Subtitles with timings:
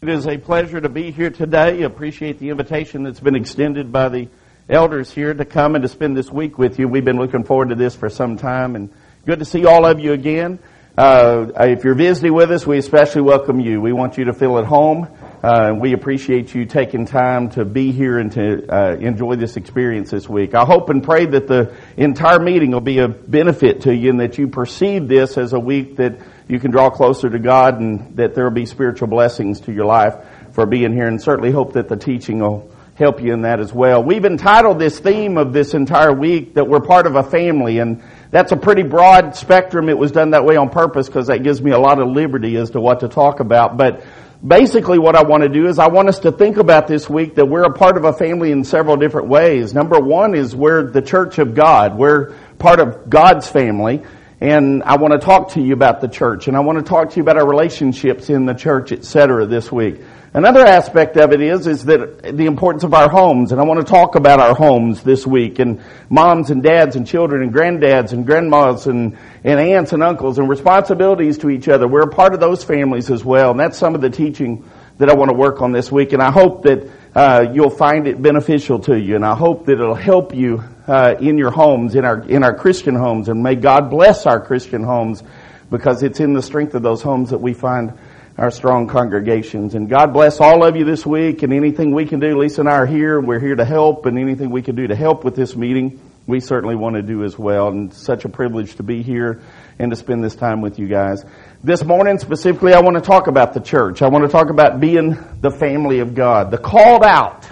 [0.00, 1.82] It is a pleasure to be here today.
[1.82, 4.28] Appreciate the invitation that's been extended by the
[4.68, 6.86] elders here to come and to spend this week with you.
[6.86, 8.90] We've been looking forward to this for some time and
[9.26, 10.60] good to see all of you again.
[10.96, 13.80] Uh, if you're visiting with us, we especially welcome you.
[13.80, 15.08] We want you to feel at home.
[15.42, 20.12] Uh, we appreciate you taking time to be here and to uh, enjoy this experience
[20.12, 20.54] this week.
[20.54, 24.20] I hope and pray that the entire meeting will be a benefit to you and
[24.20, 28.16] that you perceive this as a week that you can draw closer to God and
[28.16, 30.16] that there will be spiritual blessings to your life
[30.52, 33.72] for being here and certainly hope that the teaching will help you in that as
[33.72, 34.02] well.
[34.02, 38.02] We've entitled this theme of this entire week that we're part of a family and
[38.30, 39.88] that's a pretty broad spectrum.
[39.88, 42.56] It was done that way on purpose because that gives me a lot of liberty
[42.56, 43.76] as to what to talk about.
[43.76, 44.04] But
[44.46, 47.36] basically what I want to do is I want us to think about this week
[47.36, 49.74] that we're a part of a family in several different ways.
[49.74, 51.96] Number one is we're the church of God.
[51.96, 54.02] We're part of God's family.
[54.40, 57.10] And I want to talk to you about the church and I want to talk
[57.10, 59.46] to you about our relationships in the church, etc.
[59.46, 60.00] this week.
[60.34, 63.80] Another aspect of it is, is that the importance of our homes, and I want
[63.80, 65.80] to talk about our homes this week, and
[66.10, 70.46] moms and dads and children and granddads and grandmas and, and aunts and uncles and
[70.46, 71.88] responsibilities to each other.
[71.88, 75.08] We're a part of those families as well, and that's some of the teaching that
[75.08, 78.20] I want to work on this week, and I hope that uh, you'll find it
[78.20, 82.04] beneficial to you, and I hope that it'll help you uh, in your homes, in
[82.04, 85.22] our in our Christian homes, and may God bless our Christian homes,
[85.70, 87.92] because it's in the strength of those homes that we find
[88.38, 89.74] our strong congregations.
[89.74, 92.38] And God bless all of you this week, and anything we can do.
[92.38, 94.94] Lisa and I are here, we're here to help, and anything we can do to
[94.94, 97.68] help with this meeting, we certainly want to do as well.
[97.68, 99.42] And such a privilege to be here
[99.78, 101.24] and to spend this time with you guys.
[101.64, 104.02] This morning specifically, I want to talk about the church.
[104.02, 107.47] I want to talk about being the family of God, the called out.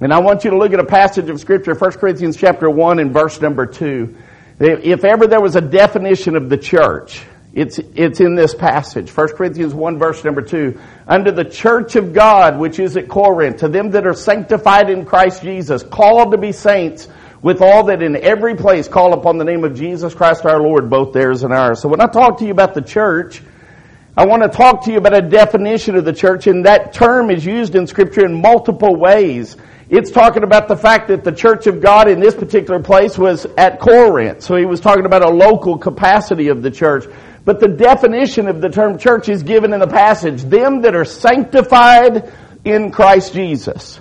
[0.00, 2.98] And I want you to look at a passage of scripture, 1 Corinthians chapter 1
[2.98, 4.16] and verse number 2.
[4.58, 9.16] If ever there was a definition of the church, it's, it's in this passage.
[9.16, 10.78] 1 Corinthians 1 verse number 2.
[11.06, 15.04] Under the church of God, which is at Corinth, to them that are sanctified in
[15.04, 17.06] Christ Jesus, called to be saints,
[17.40, 20.90] with all that in every place call upon the name of Jesus Christ our Lord,
[20.90, 21.80] both theirs and ours.
[21.80, 23.42] So when I talk to you about the church,
[24.16, 27.30] I want to talk to you about a definition of the church, and that term
[27.30, 29.56] is used in Scripture in multiple ways.
[29.96, 33.46] It's talking about the fact that the church of God in this particular place was
[33.56, 34.42] at Corinth.
[34.42, 37.04] So he was talking about a local capacity of the church.
[37.44, 40.42] But the definition of the term church is given in the passage.
[40.42, 42.32] Them that are sanctified
[42.64, 44.00] in Christ Jesus.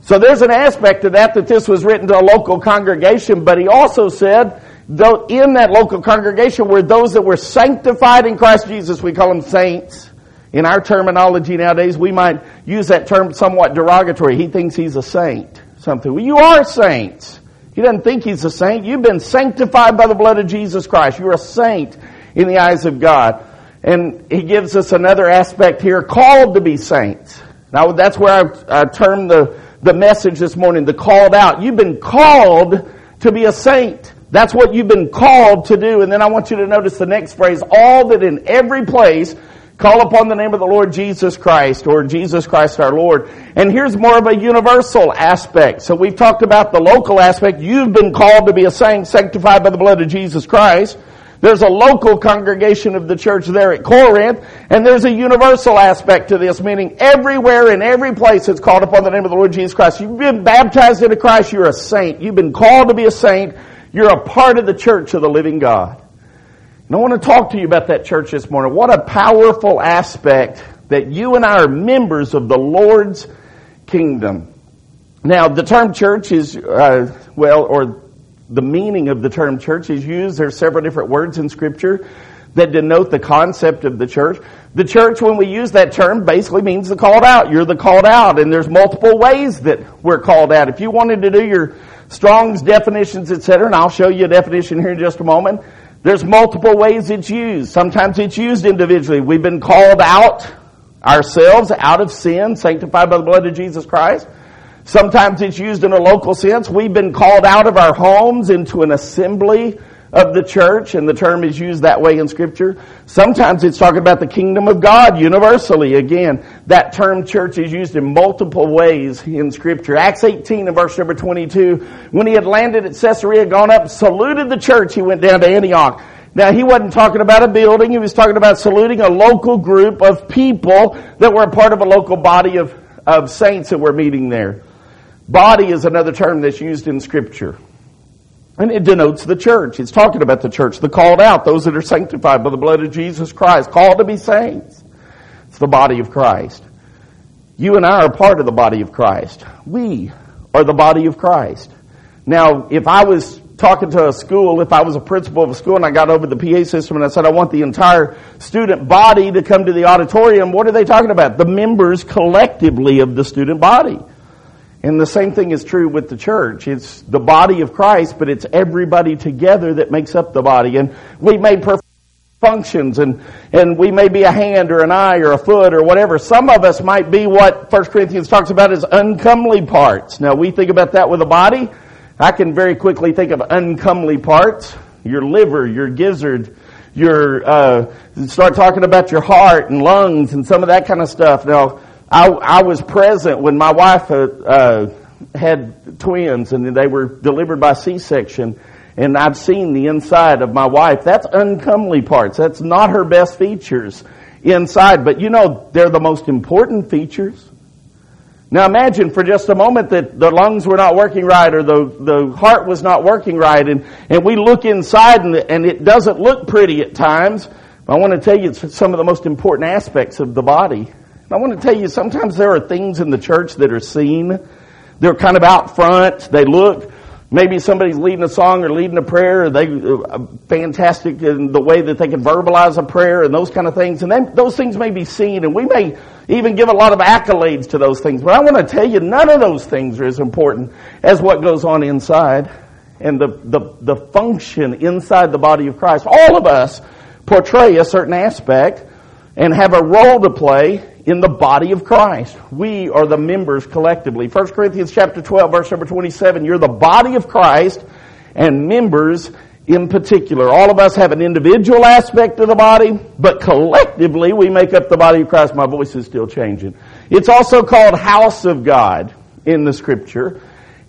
[0.00, 3.58] So there's an aspect to that that this was written to a local congregation, but
[3.58, 8.68] he also said, though in that local congregation were those that were sanctified in Christ
[8.68, 9.02] Jesus.
[9.02, 10.08] We call them saints.
[10.52, 14.36] In our terminology nowadays, we might use that term somewhat derogatory.
[14.36, 15.62] He thinks he's a saint.
[15.78, 16.14] Something.
[16.14, 17.40] Well, you are saints.
[17.74, 18.84] He doesn't think he's a saint.
[18.84, 21.18] You've been sanctified by the blood of Jesus Christ.
[21.18, 21.96] You're a saint
[22.34, 23.44] in the eyes of God.
[23.82, 27.40] And he gives us another aspect here, called to be saints.
[27.72, 28.32] Now that's where
[28.68, 31.62] I, I the the message this morning, the called out.
[31.62, 32.90] You've been called
[33.20, 34.12] to be a saint.
[34.30, 36.02] That's what you've been called to do.
[36.02, 39.34] And then I want you to notice the next phrase, all that in every place
[39.78, 43.28] call upon the name of the Lord Jesus Christ or Jesus Christ our Lord.
[43.56, 45.82] And here's more of a universal aspect.
[45.82, 47.60] So we've talked about the local aspect.
[47.60, 50.96] You've been called to be a saint sanctified by the blood of Jesus Christ.
[51.40, 56.30] There's a local congregation of the church there at Corinth, and there's a universal aspect
[56.30, 59.52] to this, meaning everywhere in every place it's called upon the name of the Lord
[59.52, 60.00] Jesus Christ.
[60.00, 62.22] You've been baptized into Christ, you're a saint.
[62.22, 63.54] You've been called to be a saint.
[63.92, 66.05] You're a part of the church of the living God.
[66.86, 68.72] And I want to talk to you about that church this morning.
[68.72, 73.26] What a powerful aspect that you and I are members of the Lord's
[73.86, 74.54] kingdom.
[75.24, 78.04] Now, the term church is, uh, well, or
[78.48, 80.38] the meaning of the term church is used.
[80.38, 82.08] There are several different words in scripture
[82.54, 84.38] that denote the concept of the church.
[84.76, 87.50] The church, when we use that term, basically means the called out.
[87.50, 90.68] You're the called out, and there's multiple ways that we're called out.
[90.68, 91.74] If you wanted to do your
[92.08, 95.62] Strong's definitions, etc., and I'll show you a definition here in just a moment,
[96.02, 97.72] there's multiple ways it's used.
[97.72, 99.20] Sometimes it's used individually.
[99.20, 100.46] We've been called out
[101.04, 104.28] ourselves out of sin, sanctified by the blood of Jesus Christ.
[104.84, 106.70] Sometimes it's used in a local sense.
[106.70, 109.78] We've been called out of our homes into an assembly
[110.16, 112.82] of the church, and the term is used that way in scripture.
[113.04, 115.94] Sometimes it's talking about the kingdom of God universally.
[115.94, 119.94] Again, that term church is used in multiple ways in scripture.
[119.94, 124.48] Acts 18 and verse number 22, when he had landed at Caesarea, gone up, saluted
[124.48, 126.02] the church, he went down to Antioch.
[126.34, 130.00] Now he wasn't talking about a building, he was talking about saluting a local group
[130.00, 132.74] of people that were a part of a local body of,
[133.06, 134.62] of saints that were meeting there.
[135.28, 137.58] Body is another term that's used in scripture.
[138.58, 139.80] And it denotes the church.
[139.80, 142.82] It's talking about the church, the called out, those that are sanctified by the blood
[142.82, 144.82] of Jesus Christ, called to be saints.
[145.48, 146.62] It's the body of Christ.
[147.58, 149.44] You and I are part of the body of Christ.
[149.66, 150.10] We
[150.54, 151.70] are the body of Christ.
[152.24, 155.54] Now, if I was talking to a school, if I was a principal of a
[155.54, 158.18] school and I got over the PA system and I said, I want the entire
[158.38, 161.38] student body to come to the auditorium, what are they talking about?
[161.38, 163.98] The members collectively of the student body.
[164.82, 166.68] And the same thing is true with the church.
[166.68, 170.76] It's the body of Christ, but it's everybody together that makes up the body.
[170.76, 171.80] And we may perform
[172.40, 175.82] functions and, and we may be a hand or an eye or a foot or
[175.82, 176.18] whatever.
[176.18, 180.20] Some of us might be what 1 Corinthians talks about as uncomely parts.
[180.20, 181.70] Now we think about that with a body.
[182.18, 184.76] I can very quickly think of uncomely parts.
[185.04, 186.56] Your liver, your gizzard,
[186.94, 187.94] your, uh,
[188.26, 191.46] start talking about your heart and lungs and some of that kind of stuff.
[191.46, 194.88] Now, I, I was present when my wife, uh,
[195.34, 198.60] had twins and they were delivered by C-section
[198.96, 201.04] and I've seen the inside of my wife.
[201.04, 202.38] That's uncomely parts.
[202.38, 204.02] That's not her best features
[204.42, 207.50] inside, but you know, they're the most important features.
[208.50, 211.84] Now imagine for just a moment that the lungs were not working right or the,
[212.00, 216.20] the heart was not working right and, and we look inside and, and it doesn't
[216.20, 217.48] look pretty at times.
[217.84, 220.92] But I want to tell you some of the most important aspects of the body.
[221.30, 224.38] I want to tell you sometimes there are things in the church that are seen.
[225.00, 226.30] They're kind of out front.
[226.30, 226.90] They look
[227.28, 231.60] Maybe somebody's leading a song or leading a prayer, or they uh, fantastic in the
[231.60, 234.04] way that they can verbalize a prayer and those kind of things.
[234.04, 237.00] And then those things may be seen, and we may even give a lot of
[237.00, 238.22] accolades to those things.
[238.22, 241.42] But I want to tell you, none of those things are as important as what
[241.42, 242.48] goes on inside
[243.00, 246.06] and the, the, the function inside the body of Christ.
[246.06, 246.80] All of us
[247.26, 248.84] portray a certain aspect
[249.34, 252.36] and have a role to play in the body of Christ.
[252.50, 254.26] We are the members collectively.
[254.26, 257.82] 1 Corinthians chapter 12 verse number 27, you're the body of Christ
[258.34, 259.30] and members
[259.68, 260.48] in particular.
[260.50, 264.88] All of us have an individual aspect of the body, but collectively we make up
[264.88, 265.54] the body of Christ.
[265.54, 266.74] My voice is still changing.
[267.08, 270.40] It's also called house of God in the scripture.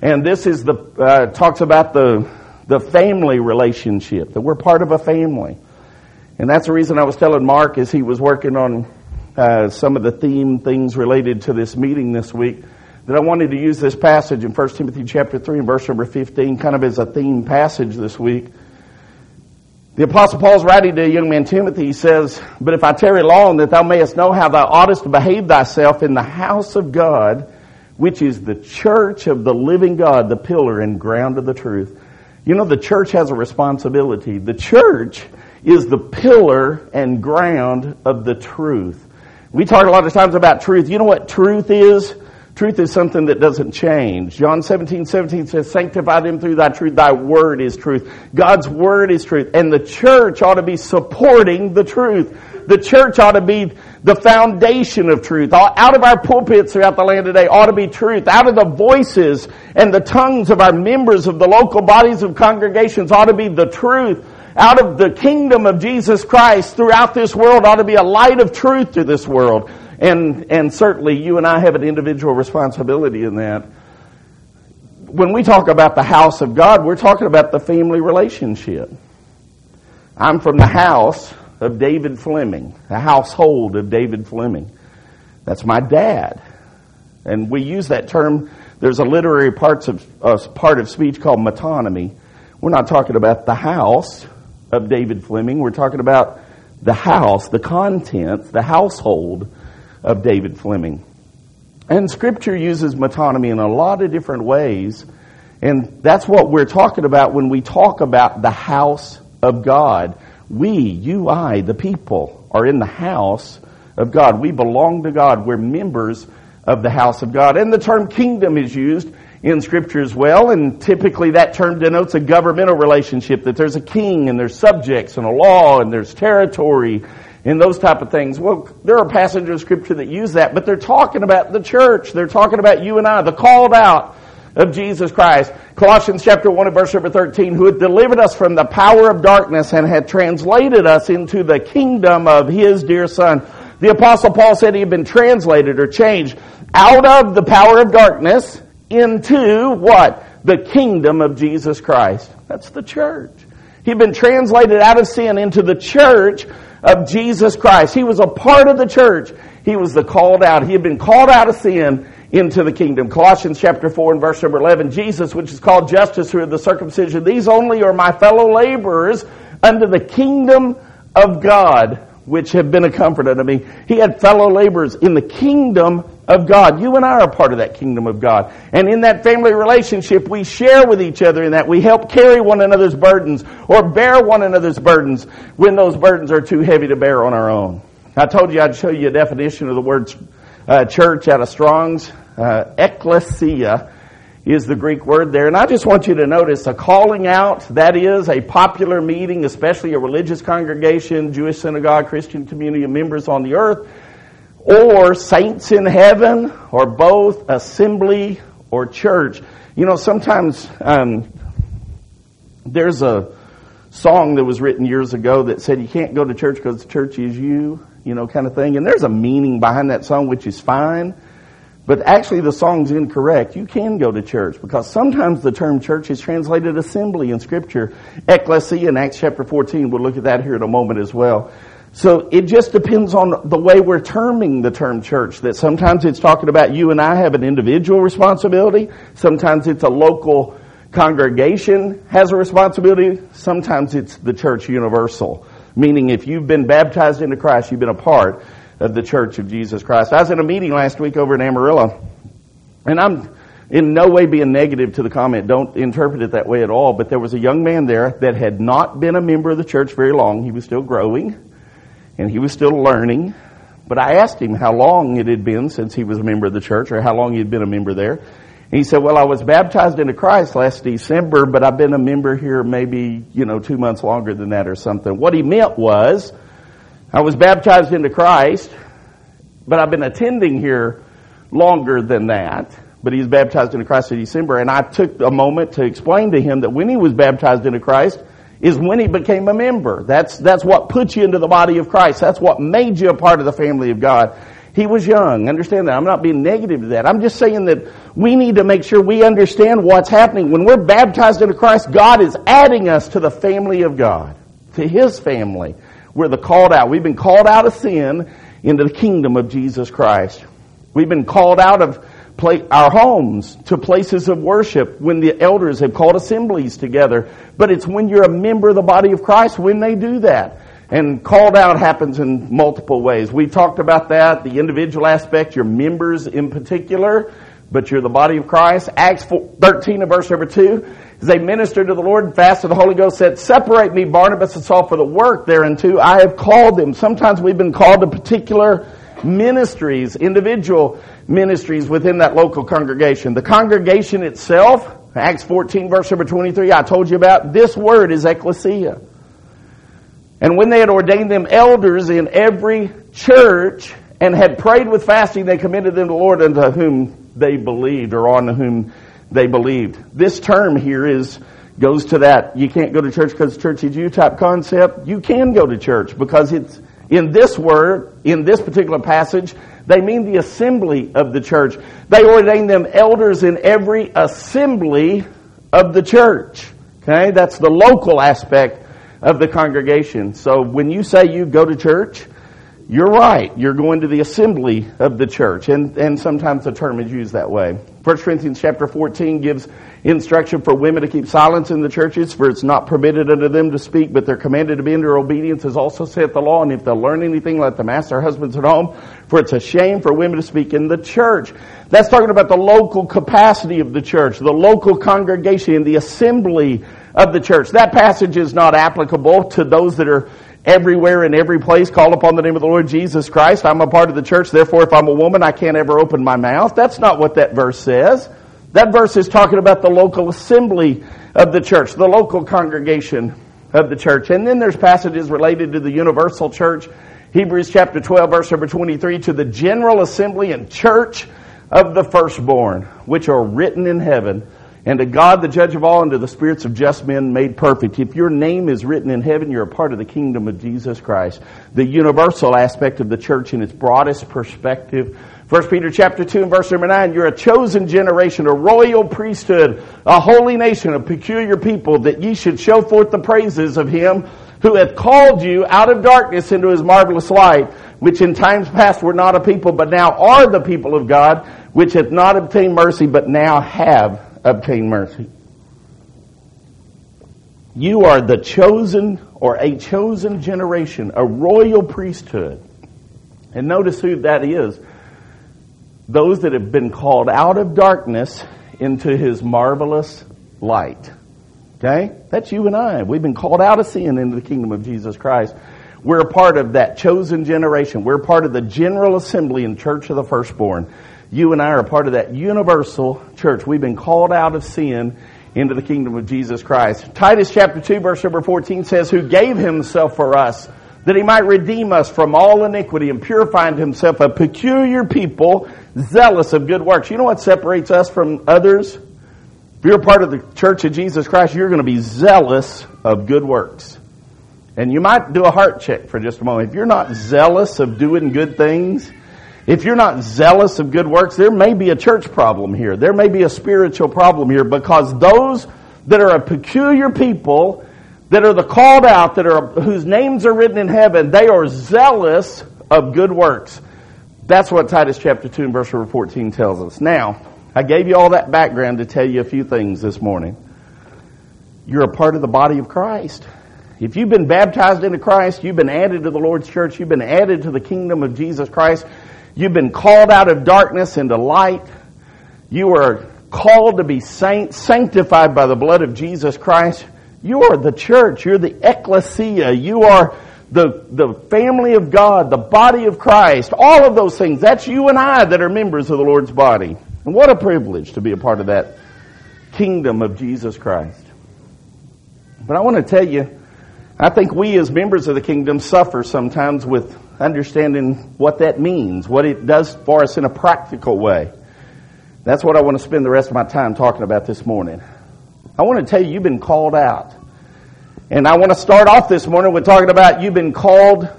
[0.01, 2.29] And this is the, uh, talks about the,
[2.67, 5.57] the family relationship, that we're part of a family.
[6.39, 8.85] And that's the reason I was telling Mark as he was working on
[9.37, 12.63] uh, some of the theme things related to this meeting this week
[13.05, 16.05] that I wanted to use this passage in 1 Timothy chapter 3 and verse number
[16.05, 18.47] 15 kind of as a theme passage this week.
[19.95, 23.23] The apostle Paul's writing to a young man Timothy, he says, But if I tarry
[23.23, 26.91] long that thou mayest know how thou oughtest to behave thyself in the house of
[26.91, 27.53] God,
[27.95, 31.99] which is the church of the living God, the pillar and ground of the truth.
[32.43, 34.37] You know, the church has a responsibility.
[34.39, 35.23] The church
[35.63, 39.06] is the pillar and ground of the truth.
[39.51, 40.89] We talk a lot of times about truth.
[40.89, 42.13] You know what truth is?
[42.55, 44.35] Truth is something that doesn't change.
[44.35, 46.95] John 17, 17 says, sanctify them through thy truth.
[46.95, 48.11] Thy word is truth.
[48.33, 49.51] God's word is truth.
[49.53, 52.35] And the church ought to be supporting the truth.
[52.67, 53.71] The church ought to be
[54.03, 55.53] the foundation of truth.
[55.53, 58.27] Out of our pulpits throughout the land today ought to be truth.
[58.27, 62.33] Out of the voices and the tongues of our members of the local bodies of
[62.35, 64.25] congregations ought to be the truth
[64.57, 68.41] out of the kingdom of Jesus Christ throughout this world ought to be a light
[68.41, 69.69] of truth to this world.
[69.99, 73.65] And, and certainly you and I have an individual responsibility in that.
[75.05, 78.91] When we talk about the house of God, we're talking about the family relationship.
[80.17, 84.71] I'm from the house of David Fleming, the household of David Fleming.
[85.45, 86.41] That's my dad.
[87.25, 91.39] And we use that term, there's a literary parts of, uh, part of speech called
[91.39, 92.15] metonymy.
[92.59, 94.25] We're not talking about the house
[94.71, 95.59] of David Fleming.
[95.59, 96.39] We're talking about
[96.81, 99.53] the house, the contents, the household
[100.03, 101.03] of David Fleming.
[101.89, 105.05] And scripture uses metonymy in a lot of different ways.
[105.61, 110.19] And that's what we're talking about when we talk about the house of God.
[110.49, 113.59] We, you, I, the people, are in the house
[113.95, 114.39] of God.
[114.39, 115.45] We belong to God.
[115.45, 116.27] We're members
[116.63, 117.57] of the house of God.
[117.57, 119.11] And the term kingdom is used
[119.43, 123.81] in scripture as well, and typically that term denotes a governmental relationship, that there's a
[123.81, 127.03] king and there's subjects and a law and there's territory
[127.45, 128.39] and those type of things.
[128.39, 132.11] Well, there are passages of scripture that use that, but they're talking about the church.
[132.11, 134.17] They're talking about you and I, the called out
[134.55, 135.53] of Jesus Christ.
[135.75, 139.21] Colossians chapter 1 and verse number 13, who had delivered us from the power of
[139.21, 143.45] darkness and had translated us into the kingdom of his dear son.
[143.79, 146.39] The apostle Paul said he had been translated or changed
[146.73, 150.23] out of the power of darkness into what?
[150.43, 152.31] The kingdom of Jesus Christ.
[152.47, 153.33] That's the church.
[153.83, 156.45] He'd been translated out of sin into the church
[156.83, 157.93] of Jesus Christ.
[157.93, 159.31] He was a part of the church.
[159.63, 160.65] He was the called out.
[160.65, 163.09] He had been called out of sin into the kingdom.
[163.09, 164.91] Colossians chapter 4 and verse number 11.
[164.91, 169.25] Jesus, which is called Justus through the circumcision, these only are my fellow laborers
[169.63, 170.75] under the kingdom
[171.15, 173.65] of God, which have been a comfort unto me.
[173.87, 176.81] He had fellow laborers in the kingdom of God.
[176.81, 178.53] You and I are part of that kingdom of God.
[178.73, 182.41] And in that family relationship, we share with each other in that we help carry
[182.41, 185.23] one another's burdens or bear one another's burdens
[185.55, 187.81] when those burdens are too heavy to bear on our own.
[188.15, 190.13] I told you I'd show you a definition of the word
[190.67, 192.11] uh, church out of Strong's.
[192.37, 193.93] Uh, ecclesia
[194.45, 195.47] is the Greek word there.
[195.47, 199.43] And I just want you to notice a calling out, that is a popular meeting,
[199.43, 203.87] especially a religious congregation, Jewish synagogue, Christian community of members on the earth
[204.67, 209.41] or saints in heaven, or both assembly or church.
[209.75, 211.31] You know, sometimes um,
[212.65, 213.33] there's a
[213.91, 216.89] song that was written years ago that said you can't go to church because the
[216.89, 218.75] church is you, you know, kind of thing.
[218.75, 221.15] And there's a meaning behind that song, which is fine.
[221.85, 223.55] But actually the song's incorrect.
[223.55, 227.93] You can go to church because sometimes the term church is translated assembly in scripture.
[228.27, 231.53] Ecclesia in Acts chapter 14, we'll look at that here in a moment as well.
[231.97, 235.41] So it just depends on the way we're terming the term church.
[235.41, 238.89] That sometimes it's talking about you and I have an individual responsibility.
[239.15, 240.59] Sometimes it's a local
[240.91, 243.19] congregation has a responsibility.
[243.31, 245.47] Sometimes it's the church universal.
[245.75, 248.45] Meaning if you've been baptized into Christ, you've been a part
[248.79, 250.13] of the church of Jesus Christ.
[250.13, 252.07] I was in a meeting last week over in Amarillo,
[252.85, 253.35] and I'm
[253.71, 255.47] in no way being negative to the comment.
[255.47, 256.93] Don't interpret it that way at all.
[256.93, 259.65] But there was a young man there that had not been a member of the
[259.65, 260.43] church very long.
[260.43, 261.46] He was still growing
[262.17, 263.33] and he was still learning.
[263.87, 266.53] But I asked him how long it had been since he was a member of
[266.53, 268.19] the church or how long he had been a member there.
[268.69, 271.99] And he said, well, I was baptized into Christ last December, but I've been a
[271.99, 275.17] member here maybe, you know, two months longer than that or something.
[275.17, 276.33] What he meant was,
[277.13, 278.69] I was baptized into Christ,
[279.65, 281.01] but I've been attending here
[281.49, 282.77] longer than that.
[283.01, 286.31] But he was baptized into Christ in December, and I took a moment to explain
[286.31, 288.21] to him that when he was baptized into Christ,
[288.61, 290.03] is when he became a member.
[290.03, 292.19] That's, that's what put you into the body of Christ.
[292.19, 294.37] That's what made you a part of the family of God.
[294.73, 295.49] He was young.
[295.49, 295.97] Understand that.
[295.97, 297.07] I'm not being negative to that.
[297.07, 300.51] I'm just saying that we need to make sure we understand what's happening.
[300.51, 304.35] When we're baptized into Christ, God is adding us to the family of God,
[304.75, 305.73] to His family.
[306.13, 306.89] We're the called out.
[306.89, 310.45] We've been called out of sin into the kingdom of Jesus Christ.
[310.93, 312.05] We've been called out of
[312.43, 317.29] our homes to places of worship when the elders have called assemblies together.
[317.57, 320.59] But it's when you're a member of the body of Christ when they do that.
[320.89, 323.31] And called out happens in multiple ways.
[323.31, 327.33] We talked about that, the individual aspect, your members in particular,
[327.69, 328.89] but you're the body of Christ.
[328.95, 332.75] Acts 13 and verse number 2, as they ministered to the Lord and fasted, the
[332.75, 336.77] Holy Ghost said, Separate me, Barnabas and Saul, for the work thereunto I have called
[336.77, 336.93] them.
[336.93, 338.89] Sometimes we've been called to particular
[339.23, 343.33] ministries, individual ministries within that local congregation.
[343.33, 348.25] The congregation itself, Acts 14 verse number 23, I told you about, this word is
[348.25, 349.01] ecclesia.
[350.39, 355.45] And when they had ordained them elders in every church and had prayed with fasting,
[355.45, 358.93] they commended them to the Lord unto whom they believed or on whom
[359.31, 359.97] they believed.
[360.13, 361.39] This term here is
[361.79, 365.07] goes to that you can't go to church because church is you type concept.
[365.07, 369.53] You can go to church because it's in this word, in this particular passage,
[369.85, 371.77] they mean the assembly of the church.
[372.09, 375.25] They ordain them elders in every assembly
[375.71, 376.67] of the church.
[377.01, 377.31] Okay?
[377.31, 378.85] That's the local aspect
[379.21, 380.33] of the congregation.
[380.33, 382.25] So when you say you go to church,
[382.89, 383.55] you're right.
[383.57, 385.67] You're going to the assembly of the church.
[385.67, 387.73] And, and sometimes the term is used that way.
[387.73, 389.67] 1 Corinthians chapter 14 gives
[390.05, 393.71] instruction for women to keep silence in the churches, for it's not permitted unto them
[393.71, 396.63] to speak, but they're commanded to be under obedience, as also saith the law.
[396.63, 398.95] And if they'll learn anything, let them ask their husbands at home,
[399.27, 401.51] for it's a shame for women to speak in the church.
[401.89, 407.33] That's talking about the local capacity of the church, the local congregation, the assembly of
[407.33, 407.71] the church.
[407.71, 410.29] That passage is not applicable to those that are
[410.67, 413.65] everywhere in every place call upon the name of the Lord Jesus Christ.
[413.65, 416.21] I'm a part of the church, therefore if I'm a woman, I can't ever open
[416.21, 416.75] my mouth.
[416.75, 418.29] That's not what that verse says.
[418.73, 423.33] That verse is talking about the local assembly of the church, the local congregation
[423.71, 424.29] of the church.
[424.29, 426.89] And then there's passages related to the universal church.
[427.31, 431.27] Hebrews chapter 12 verse number 23 to the general assembly and church
[431.71, 434.45] of the firstborn, which are written in heaven
[434.87, 437.57] and to God, the judge of all, and to the spirits of just men made
[437.57, 437.99] perfect.
[437.99, 441.01] If your name is written in heaven, you're a part of the kingdom of Jesus
[441.01, 441.41] Christ.
[441.75, 445.19] The universal aspect of the church in its broadest perspective.
[445.49, 449.83] 1 Peter chapter 2 and verse number 9, you're a chosen generation, a royal priesthood,
[450.05, 454.25] a holy nation, a peculiar people, that ye should show forth the praises of him
[454.61, 459.03] who hath called you out of darkness into his marvelous light, which in times past
[459.03, 462.73] were not a people, but now are the people of God, which hath not obtained
[462.73, 465.29] mercy, but now have obtain mercy.
[467.75, 472.63] You are the chosen or a chosen generation, a royal priesthood.
[473.53, 474.79] And notice who that is.
[476.07, 478.43] those that have been called out of darkness
[478.79, 480.23] into his marvelous
[480.61, 481.11] light.
[481.77, 482.15] Okay?
[482.29, 483.03] That's you and I.
[483.03, 485.55] We've been called out of sin into the kingdom of Jesus Christ.
[486.03, 488.03] We're a part of that chosen generation.
[488.03, 490.91] We're part of the general assembly and church of the firstborn.
[491.31, 493.67] You and I are part of that universal church.
[493.67, 495.17] We've been called out of sin
[495.55, 497.13] into the kingdom of Jesus Christ.
[497.15, 500.69] Titus chapter 2 verse number 14 says, who gave himself for us
[501.05, 505.69] that he might redeem us from all iniquity and purify unto himself a peculiar people
[505.97, 507.09] zealous of good works.
[507.09, 508.95] You know what separates us from others?
[508.95, 513.25] If you're part of the church of Jesus Christ, you're going to be zealous of
[513.25, 513.97] good works.
[514.75, 516.69] And you might do a heart check for just a moment.
[516.69, 519.09] If you're not zealous of doing good things,
[519.67, 522.95] if you're not zealous of good works, there may be a church problem here.
[522.95, 525.67] There may be a spiritual problem here because those
[526.07, 527.85] that are a peculiar people,
[528.29, 531.67] that are the called out, that are, whose names are written in heaven, they are
[531.67, 533.81] zealous of good works.
[534.45, 537.01] That's what Titus chapter 2 and verse 14 tells us.
[537.01, 537.41] Now,
[537.75, 540.55] I gave you all that background to tell you a few things this morning.
[541.85, 543.45] You're a part of the body of Christ.
[543.99, 547.21] If you've been baptized into Christ, you've been added to the Lord's church, you've been
[547.21, 549.05] added to the kingdom of Jesus Christ,
[549.57, 551.81] You've been called out of darkness into light.
[552.69, 557.03] You are called to be sanctified by the blood of Jesus Christ.
[557.41, 558.45] You are the church.
[558.45, 559.71] You're the ecclesia.
[559.71, 560.35] You are
[560.69, 563.73] the, the family of God, the body of Christ.
[563.75, 564.61] All of those things.
[564.61, 566.95] That's you and I that are members of the Lord's body.
[567.25, 568.99] And what a privilege to be a part of that
[569.71, 571.25] kingdom of Jesus Christ.
[572.61, 573.59] But I want to tell you,
[574.19, 579.27] I think we as members of the kingdom suffer sometimes with understanding what that means,
[579.27, 581.51] what it does for us in a practical way.
[582.43, 585.01] That's what I want to spend the rest of my time talking about this morning.
[585.77, 587.33] I want to tell you, you've been called out.
[588.29, 591.29] And I want to start off this morning with talking about you've been called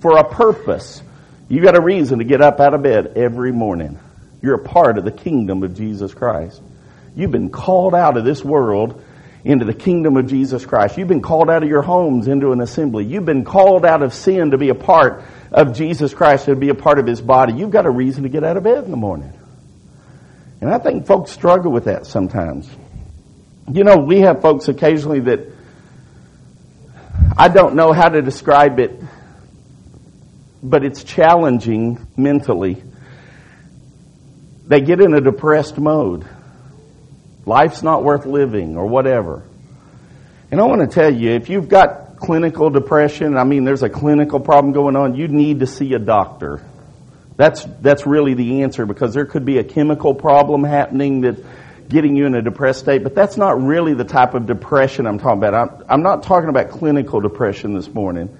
[0.00, 1.02] for a purpose.
[1.48, 3.98] You've got a reason to get up out of bed every morning.
[4.40, 6.62] You're a part of the kingdom of Jesus Christ.
[7.16, 9.02] You've been called out of this world
[9.44, 10.98] into the kingdom of Jesus Christ.
[10.98, 13.04] You've been called out of your homes into an assembly.
[13.04, 16.68] You've been called out of sin to be a part of Jesus Christ to be
[16.68, 18.90] a part of his body, you've got a reason to get out of bed in
[18.90, 19.32] the morning.
[20.60, 22.68] And I think folks struggle with that sometimes.
[23.70, 25.40] You know, we have folks occasionally that
[27.36, 29.00] I don't know how to describe it,
[30.62, 32.82] but it's challenging mentally.
[34.66, 36.26] They get in a depressed mode.
[37.48, 39.42] Life's not worth living or whatever.
[40.50, 43.88] And I want to tell you, if you've got clinical depression, I mean, there's a
[43.88, 46.62] clinical problem going on, you need to see a doctor.
[47.36, 51.36] That's, that's really the answer because there could be a chemical problem happening that
[51.88, 55.18] getting you in a depressed state, but that's not really the type of depression I'm
[55.18, 55.54] talking about.
[55.54, 58.36] I'm, I'm not talking about clinical depression this morning.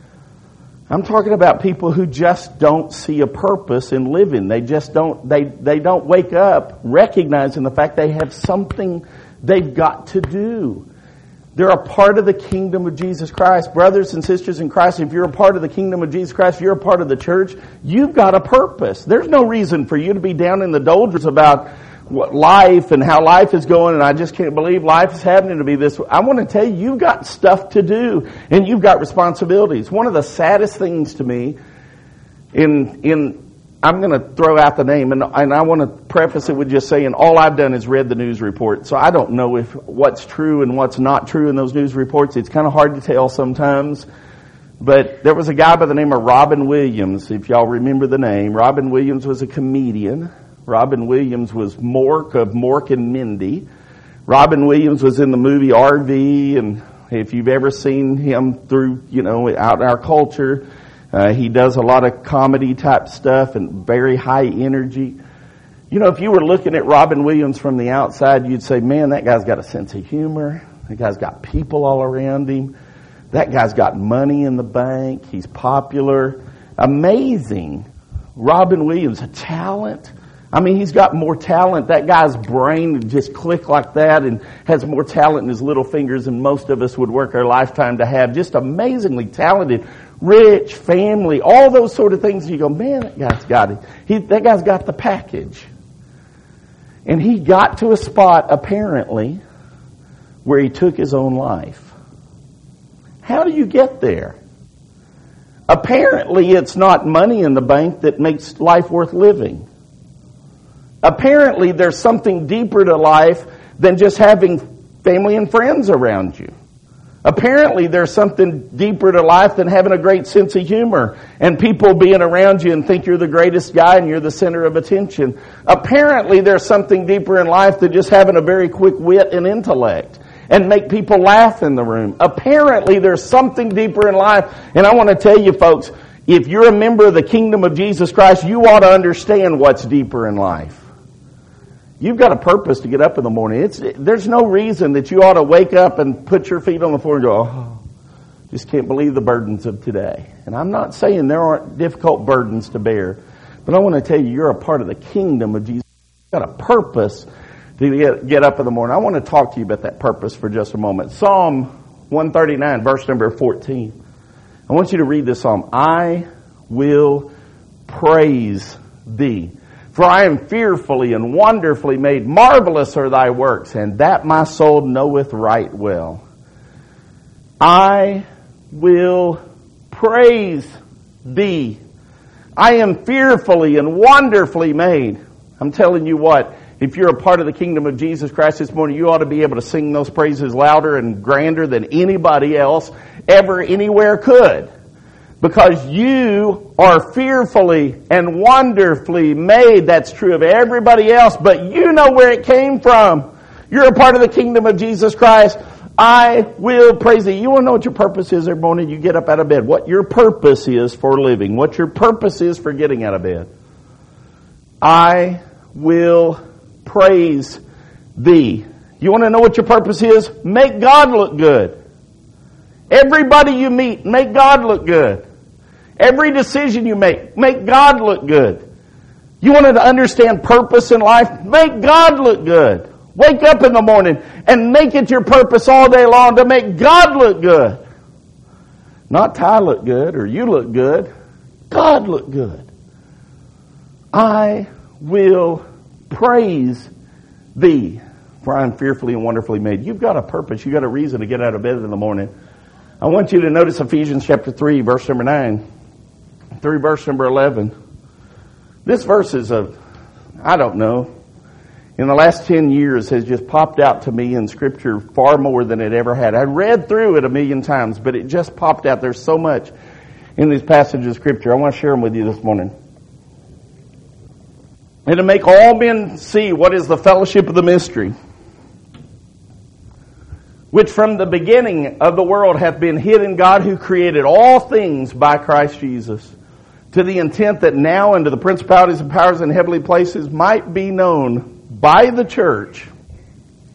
[0.91, 4.49] I'm talking about people who just don't see a purpose in living.
[4.49, 9.07] They just don't, they, they don't wake up recognizing the fact they have something
[9.43, 10.89] they've got to do.
[11.55, 13.75] They're a part of the kingdom of Jesus Christ.
[13.75, 16.59] Brothers and sisters in Christ, if you're a part of the kingdom of Jesus Christ,
[16.59, 19.05] if you're a part of the church, you've got a purpose.
[19.05, 21.69] There's no reason for you to be down in the doldrums about
[22.11, 25.59] what life and how life is going and I just can't believe life is happening
[25.59, 26.01] to be this.
[26.09, 29.91] I want to tell you, you've got stuff to do and you've got responsibilities.
[29.91, 31.59] One of the saddest things to me
[32.53, 33.49] in, in
[33.81, 36.69] I'm going to throw out the name, and, and I want to preface it with
[36.69, 38.87] just saying all I've done is read the news report.
[38.89, 42.37] So I don't know if what's true and what's not true in those news reports.
[42.37, 44.05] It's kind of hard to tell sometimes.
[44.81, 48.19] But there was a guy by the name of Robin Williams, if y'all remember the
[48.19, 48.53] name.
[48.53, 50.33] Robin Williams was a comedian.
[50.69, 53.67] Robin Williams was Mork of Mork and Mindy.
[54.27, 59.23] Robin Williams was in the movie RV, and if you've ever seen him through, you
[59.23, 60.67] know, out in our culture,
[61.11, 65.19] uh, he does a lot of comedy type stuff and very high energy.
[65.91, 69.09] You know, if you were looking at Robin Williams from the outside, you'd say, man,
[69.11, 70.69] that guy's got a sense of humor.
[70.91, 72.77] That guy's got people all around him.
[73.31, 75.31] That guy's got money in the bank.
[75.31, 76.45] He's popular.
[76.77, 77.91] Amazing.
[78.37, 80.13] Robin Williams, a talent.
[80.51, 81.89] I mean, he's got more talent.
[81.89, 86.25] That guy's brain just click like that and has more talent in his little fingers
[86.25, 88.35] than most of us would work our lifetime to have.
[88.35, 89.87] Just amazingly talented
[90.23, 92.49] rich, family, all those sort of things.
[92.49, 93.79] You go, man, that guy's got it.
[94.07, 95.63] He, that guy's got the package.
[97.05, 99.41] And he got to a spot, apparently,
[100.45, 101.93] where he took his own life.
[103.21, 104.37] How do you get there?
[105.69, 109.69] Apparently, it's not money in the bank that makes life worth living.
[111.03, 113.47] Apparently, there's something deeper to life
[113.79, 114.59] than just having
[115.03, 116.53] family and friends around you.
[117.25, 121.95] Apparently there's something deeper to life than having a great sense of humor and people
[121.95, 125.39] being around you and think you're the greatest guy and you're the center of attention.
[125.67, 130.19] Apparently there's something deeper in life than just having a very quick wit and intellect
[130.49, 132.17] and make people laugh in the room.
[132.21, 135.91] Apparently there's something deeper in life and I want to tell you folks,
[136.27, 139.85] if you're a member of the kingdom of Jesus Christ, you ought to understand what's
[139.85, 140.88] deeper in life.
[142.01, 143.63] You've got a purpose to get up in the morning.
[143.63, 146.93] It's, there's no reason that you ought to wake up and put your feet on
[146.93, 147.79] the floor and go, oh,
[148.51, 150.33] just can't believe the burdens of today.
[150.47, 153.19] And I'm not saying there aren't difficult burdens to bear,
[153.65, 155.83] but I want to tell you, you're a part of the kingdom of Jesus.
[156.33, 157.27] You've got a purpose
[157.79, 158.95] to get, get up in the morning.
[158.95, 161.11] I want to talk to you about that purpose for just a moment.
[161.11, 161.65] Psalm
[162.11, 164.05] 139, verse number 14.
[164.69, 165.71] I want you to read this psalm.
[165.73, 166.29] I
[166.69, 167.33] will
[167.87, 169.51] praise thee.
[169.99, 172.25] For I am fearfully and wonderfully made.
[172.25, 176.25] Marvelous are thy works, and that my soul knoweth right well.
[177.61, 178.25] I
[178.71, 179.43] will
[179.91, 180.65] praise
[181.25, 181.81] thee.
[182.57, 185.19] I am fearfully and wonderfully made.
[185.59, 188.71] I'm telling you what, if you're a part of the kingdom of Jesus Christ this
[188.71, 192.57] morning, you ought to be able to sing those praises louder and grander than anybody
[192.57, 192.89] else
[193.27, 194.71] ever anywhere could
[195.41, 199.87] because you are fearfully and wonderfully made.
[199.87, 203.37] That's true of everybody else, but you know where it came from.
[203.71, 205.59] You're a part of the kingdom of Jesus Christ.
[205.97, 207.41] I will praise thee.
[207.41, 209.49] You want to know what your purpose is every morning you get up out of
[209.49, 209.67] bed.
[209.67, 211.57] What your purpose is for living.
[211.57, 213.49] What your purpose is for getting out of bed.
[214.81, 215.43] I
[215.75, 216.41] will
[216.85, 217.59] praise
[218.17, 218.65] thee.
[219.01, 220.31] You want to know what your purpose is?
[220.45, 221.85] Make God look good.
[222.91, 225.28] Everybody you meet, make God look good.
[225.99, 228.65] Every decision you make, make God look good.
[229.41, 231.43] You wanted to understand purpose in life?
[231.45, 232.93] Make God look good.
[233.15, 236.77] Wake up in the morning and make it your purpose all day long to make
[236.77, 237.85] God look good.
[239.11, 241.13] Not Ty look good or you look good.
[241.69, 242.71] God look good.
[244.13, 244.69] I
[245.01, 245.65] will
[246.11, 246.89] praise
[247.57, 248.01] thee,
[248.45, 249.85] for I am fearfully and wonderfully made.
[249.85, 250.65] You've got a purpose.
[250.65, 252.33] You've got a reason to get out of bed in the morning.
[253.01, 255.78] I want you to notice Ephesians chapter 3, verse number 9
[256.61, 257.75] through verse number 11.
[258.85, 259.77] This verse is a,
[260.43, 261.15] I don't know,
[261.99, 265.65] in the last 10 years has just popped out to me in scripture far more
[265.65, 266.35] than it ever had.
[266.35, 269.01] I read through it a million times, but it just popped out.
[269.01, 269.73] There's so much
[270.37, 271.53] in these passages of scripture.
[271.53, 272.73] I want to share them with you this morning.
[275.07, 278.15] And to make all men see what is the fellowship of the mystery,
[280.71, 284.61] which from the beginning of the world hath been hid in God who created all
[284.61, 286.37] things by Christ Jesus
[286.93, 290.91] to the intent that now unto the principalities and powers in heavenly places might be
[290.91, 292.87] known by the church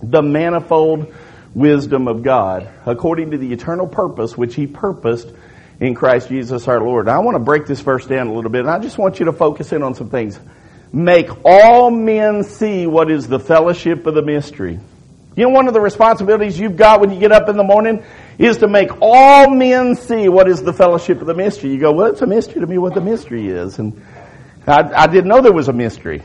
[0.01, 1.13] the manifold
[1.53, 5.31] wisdom of God, according to the eternal purpose which He purposed
[5.79, 7.05] in Christ Jesus our Lord.
[7.05, 9.19] Now, I want to break this verse down a little bit, and I just want
[9.19, 10.39] you to focus in on some things.
[10.91, 14.79] Make all men see what is the fellowship of the mystery.
[15.35, 18.03] You know, one of the responsibilities you've got when you get up in the morning
[18.37, 21.71] is to make all men see what is the fellowship of the mystery.
[21.71, 23.79] You go, well, it's a mystery to me what the mystery is.
[23.79, 24.01] And
[24.65, 26.21] I, I didn't know there was a mystery.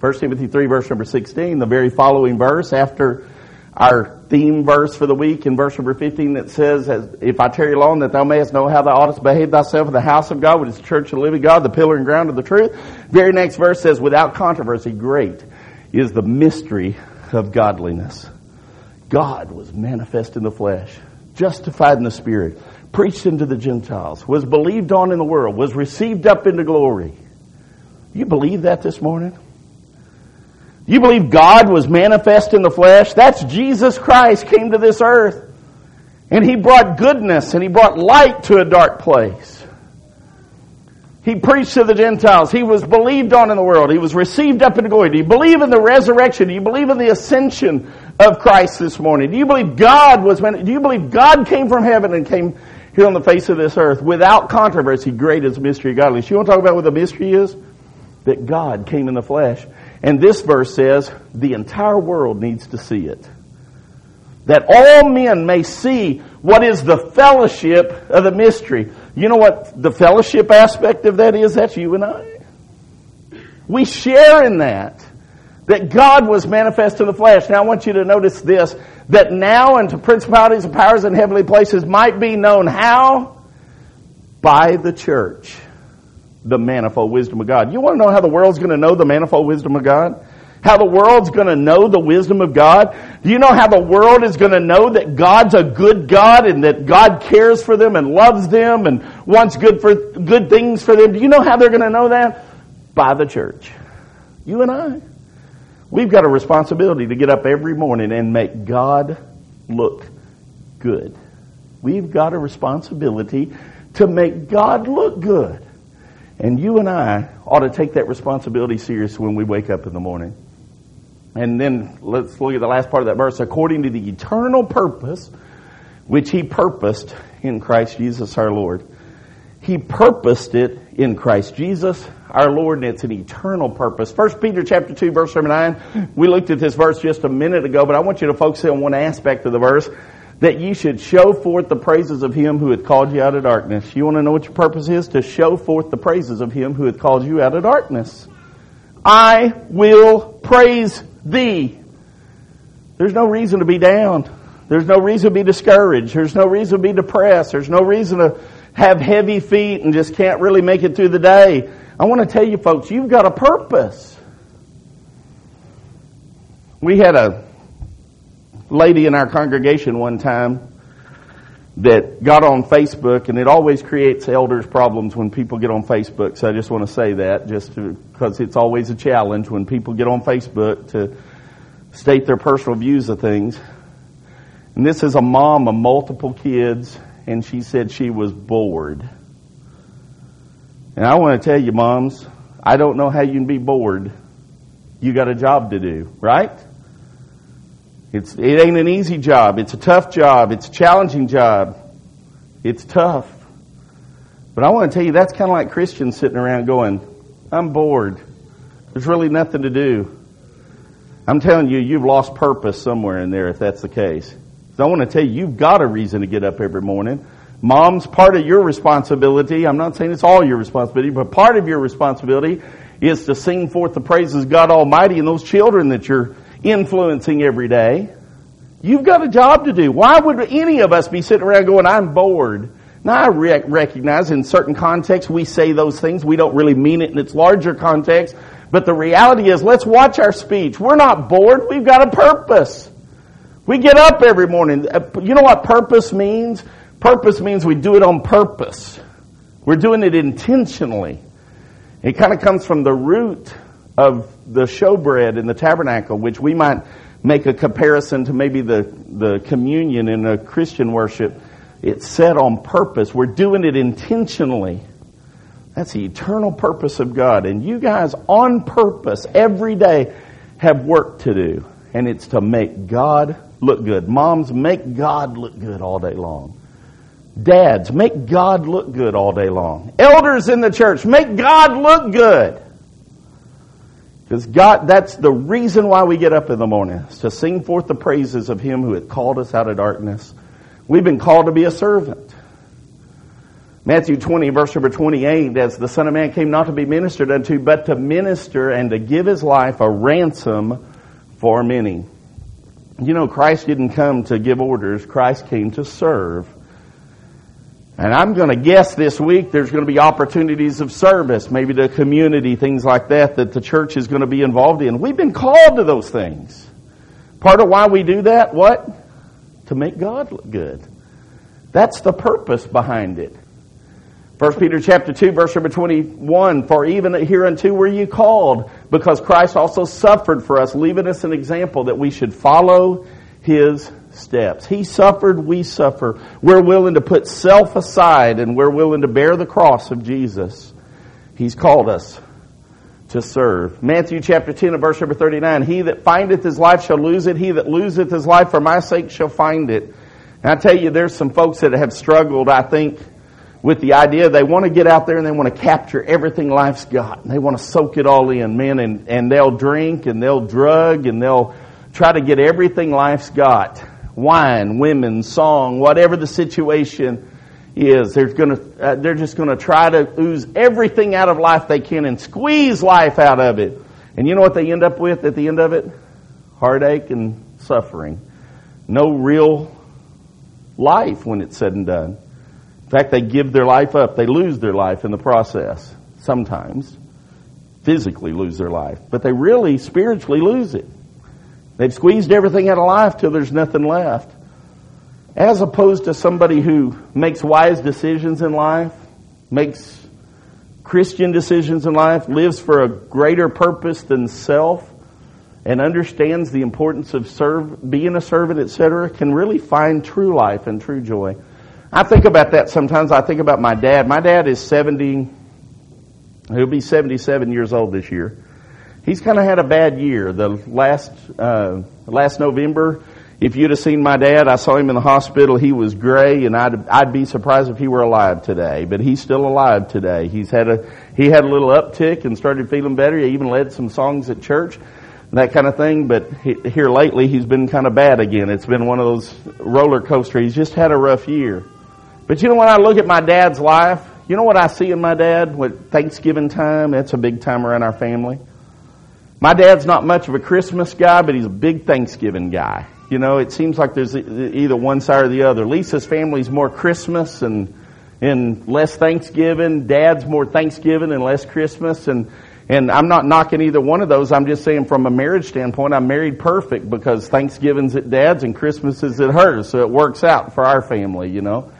[0.00, 3.28] 1 Timothy 3 verse number 16, the very following verse after
[3.74, 6.88] our theme verse for the week in verse number 15 that says,
[7.20, 10.00] If I tarry long that thou mayest know how thou oughtest behave thyself in the
[10.00, 12.30] house of God, which is the church of the living God, the pillar and ground
[12.30, 12.74] of the truth.
[13.10, 15.44] Very next verse says, Without controversy, great
[15.92, 16.96] is the mystery
[17.32, 18.28] of godliness.
[19.10, 20.90] God was manifest in the flesh,
[21.34, 22.58] justified in the spirit,
[22.92, 27.12] preached into the Gentiles, was believed on in the world, was received up into glory.
[28.14, 29.36] You believe that this morning?
[30.86, 33.12] You believe God was manifest in the flesh?
[33.12, 35.52] That's Jesus Christ came to this earth.
[36.30, 39.59] And He brought goodness and He brought light to a dark place.
[41.22, 42.50] He preached to the Gentiles.
[42.50, 43.92] He was believed on in the world.
[43.92, 45.10] He was received up into glory.
[45.10, 46.48] Do you believe in the resurrection?
[46.48, 49.30] Do you believe in the ascension of Christ this morning?
[49.30, 52.58] Do you believe God was do you believe God came from heaven and came
[52.94, 55.10] here on the face of this earth without controversy?
[55.10, 56.30] Great is mystery of godliness.
[56.30, 57.54] You want to talk about what the mystery is?
[58.24, 59.66] That God came in the flesh.
[60.02, 63.28] And this verse says the entire world needs to see it.
[64.46, 68.90] That all men may see what is the fellowship of the mystery.
[69.14, 71.54] You know what the fellowship aspect of that is?
[71.54, 72.40] That's you and I.
[73.66, 75.04] We share in that.
[75.66, 77.48] That God was manifest in the flesh.
[77.48, 78.74] Now I want you to notice this,
[79.08, 83.40] that now unto principalities and powers in heavenly places might be known how?
[84.40, 85.56] By the church.
[86.44, 87.72] The manifold wisdom of God.
[87.72, 90.26] You want to know how the world's going to know the manifold wisdom of God?
[90.62, 92.94] How the world's going to know the wisdom of God?
[93.22, 96.46] Do you know how the world is going to know that God's a good God
[96.46, 100.82] and that God cares for them and loves them and wants good for good things
[100.82, 101.12] for them?
[101.12, 102.44] Do you know how they're going to know that?
[102.94, 103.70] By the church.
[104.44, 105.00] You and I.
[105.90, 109.16] We've got a responsibility to get up every morning and make God
[109.68, 110.06] look
[110.78, 111.16] good.
[111.82, 113.52] We've got a responsibility
[113.94, 115.66] to make God look good.
[116.38, 119.92] And you and I ought to take that responsibility serious when we wake up in
[119.92, 120.34] the morning.
[121.34, 123.40] And then let's look at the last part of that verse.
[123.40, 125.30] According to the eternal purpose
[126.10, 128.84] which he purposed in Christ Jesus our Lord.
[129.60, 134.10] He purposed it in Christ Jesus our Lord, and it's an eternal purpose.
[134.10, 136.12] First Peter chapter 2, verse number 9.
[136.16, 138.64] We looked at this verse just a minute ago, but I want you to focus
[138.64, 139.88] on one aspect of the verse
[140.40, 143.44] that you should show forth the praises of him who hath called you out of
[143.44, 143.94] darkness.
[143.94, 145.06] You want to know what your purpose is?
[145.08, 148.26] To show forth the praises of him who hath called you out of darkness.
[149.04, 151.78] I will praise thee.
[152.96, 154.30] There's no reason to be down.
[154.68, 156.14] There's no reason to be discouraged.
[156.14, 157.52] There's no reason to be depressed.
[157.52, 158.40] There's no reason to
[158.72, 161.70] have heavy feet and just can't really make it through the day.
[161.98, 164.16] I want to tell you folks, you've got a purpose.
[166.80, 167.44] We had a
[168.70, 170.69] lady in our congregation one time
[171.82, 176.36] that got on Facebook, and it always creates elders problems when people get on Facebook.
[176.36, 179.94] So I just want to say that, just because it's always a challenge when people
[179.94, 181.16] get on Facebook to
[181.92, 183.58] state their personal views of things.
[184.74, 189.08] And this is a mom of multiple kids, and she said she was bored.
[190.96, 192.26] And I want to tell you, moms,
[192.62, 194.12] I don't know how you can be bored.
[195.00, 196.52] You got a job to do, right?
[198.12, 199.58] It's, it ain't an easy job.
[199.58, 200.50] It's a tough job.
[200.52, 201.76] It's a challenging job.
[202.64, 203.28] It's tough.
[204.54, 207.06] But I want to tell you, that's kind of like Christians sitting around going,
[207.52, 208.20] I'm bored.
[208.92, 210.18] There's really nothing to do.
[211.26, 214.34] I'm telling you, you've lost purpose somewhere in there if that's the case.
[214.78, 217.26] I want to tell you, you've got a reason to get up every morning.
[217.62, 219.66] Mom's part of your responsibility.
[219.66, 222.62] I'm not saying it's all your responsibility, but part of your responsibility
[223.00, 227.42] is to sing forth the praises of God Almighty and those children that you're influencing
[227.42, 228.14] every day.
[228.82, 229.92] You've got a job to do.
[229.92, 232.72] Why would any of us be sitting around going, I'm bored?
[233.04, 236.24] Now I rec- recognize in certain contexts we say those things.
[236.24, 238.34] We don't really mean it in its larger context.
[238.70, 240.78] But the reality is, let's watch our speech.
[240.78, 241.66] We're not bored.
[241.68, 242.88] We've got a purpose.
[243.66, 244.86] We get up every morning.
[244.88, 246.62] Uh, you know what purpose means?
[247.00, 248.98] Purpose means we do it on purpose.
[249.64, 251.18] We're doing it intentionally.
[252.02, 253.52] It kind of comes from the root
[253.96, 256.82] of the showbread in the tabernacle, which we might
[257.22, 261.40] make a comparison to maybe the, the communion in a Christian worship.
[261.82, 263.14] It's set on purpose.
[263.14, 264.80] We're doing it intentionally.
[265.74, 267.46] That's the eternal purpose of God.
[267.46, 270.14] And you guys on purpose every day
[270.58, 271.64] have work to do.
[271.94, 274.08] And it's to make God look good.
[274.08, 276.60] Moms, make God look good all day long.
[277.40, 279.94] Dads, make God look good all day long.
[279.98, 282.62] Elders in the church, make God look good.
[284.30, 287.64] Because God, that's the reason why we get up in the morning, is to sing
[287.64, 290.32] forth the praises of Him who hath called us out of darkness.
[290.86, 292.32] We've been called to be a servant.
[293.84, 297.32] Matthew 20, verse number 28, as the Son of Man came not to be ministered
[297.32, 300.94] unto, but to minister and to give His life a ransom
[301.38, 302.04] for many.
[303.02, 305.04] You know, Christ didn't come to give orders.
[305.04, 306.46] Christ came to serve.
[308.00, 311.74] And I'm going to guess this week there's going to be opportunities of service, maybe
[311.74, 315.00] to community, things like that, that the church is going to be involved in.
[315.00, 316.66] We've been called to those things.
[317.40, 318.88] Part of why we do that, what?
[319.66, 320.80] To make God look good.
[321.72, 323.36] That's the purpose behind it.
[324.38, 329.56] 1 Peter chapter 2 verse number 21, For even hereunto were you called, because Christ
[329.56, 333.04] also suffered for us, leaving us an example that we should follow
[333.42, 334.66] His steps.
[334.66, 336.20] He suffered, we suffer.
[336.42, 340.72] We're willing to put self aside and we're willing to bear the cross of Jesus.
[341.36, 342.20] He's called us
[343.10, 343.82] to serve.
[343.82, 347.36] Matthew chapter 10 and verse number 39, He that findeth his life shall lose it.
[347.36, 349.94] He that loseth his life for my sake shall find it.
[350.42, 352.98] And I tell you, there's some folks that have struggled, I think,
[353.62, 356.48] with the idea they want to get out there and they want to capture everything
[356.48, 357.24] life's got.
[357.24, 360.46] And they want to soak it all in, man, and, and they'll drink and they'll
[360.46, 361.54] drug and they'll
[361.92, 363.84] try to get everything life's got
[364.20, 367.30] wine, women, song, whatever the situation
[367.76, 368.14] is.
[368.14, 371.68] They're going to, uh, they're just going to try to ooze everything out of life
[371.68, 373.80] they can and squeeze life out of it.
[374.16, 375.90] And you know what they end up with at the end of it?
[376.58, 378.20] Heartache and suffering.
[378.88, 379.76] No real
[380.76, 382.18] life when it's said and done.
[382.84, 384.16] In fact, they give their life up.
[384.16, 386.96] They lose their life in the process sometimes.
[387.82, 390.86] physically lose their life, but they really spiritually lose it.
[391.80, 394.30] They've squeezed everything out of life till there's nothing left.
[395.34, 398.92] As opposed to somebody who makes wise decisions in life,
[399.50, 399.98] makes
[400.84, 404.86] Christian decisions in life, lives for a greater purpose than self,
[405.64, 410.66] and understands the importance of serve, being a servant, etc., can really find true life
[410.66, 411.34] and true joy.
[411.90, 413.10] I think about that sometimes.
[413.10, 414.06] I think about my dad.
[414.06, 415.30] My dad is 70,
[416.48, 418.44] he'll be 77 years old this year.
[419.04, 420.32] He's kind of had a bad year.
[420.32, 423.02] The last, uh, last November,
[423.40, 425.56] if you'd have seen my dad, I saw him in the hospital.
[425.56, 428.84] He was gray, and I'd I'd be surprised if he were alive today.
[428.84, 430.28] But he's still alive today.
[430.28, 433.18] He's had a he had a little uptick and started feeling better.
[433.18, 434.78] He even led some songs at church,
[435.32, 436.06] that kind of thing.
[436.06, 438.50] But he, here lately, he's been kind of bad again.
[438.50, 440.42] It's been one of those roller coasters.
[440.42, 441.64] He's just had a rough year.
[442.26, 444.90] But you know, when I look at my dad's life, you know what I see
[444.90, 445.56] in my dad?
[445.56, 448.38] With Thanksgiving time, that's a big time around our family.
[449.40, 452.86] My dad's not much of a Christmas guy, but he's a big Thanksgiving guy.
[453.08, 455.66] You know, it seems like there's either one side or the other.
[455.66, 457.74] Lisa's family's more Christmas and
[458.20, 459.86] and less Thanksgiving.
[459.86, 462.06] Dad's more Thanksgiving and less Christmas.
[462.06, 462.30] And
[462.68, 464.30] and I'm not knocking either one of those.
[464.30, 468.54] I'm just saying from a marriage standpoint, I'm married perfect because Thanksgiving's at Dad's and
[468.54, 471.30] Christmas is at hers, so it works out for our family.
[471.30, 471.72] You know.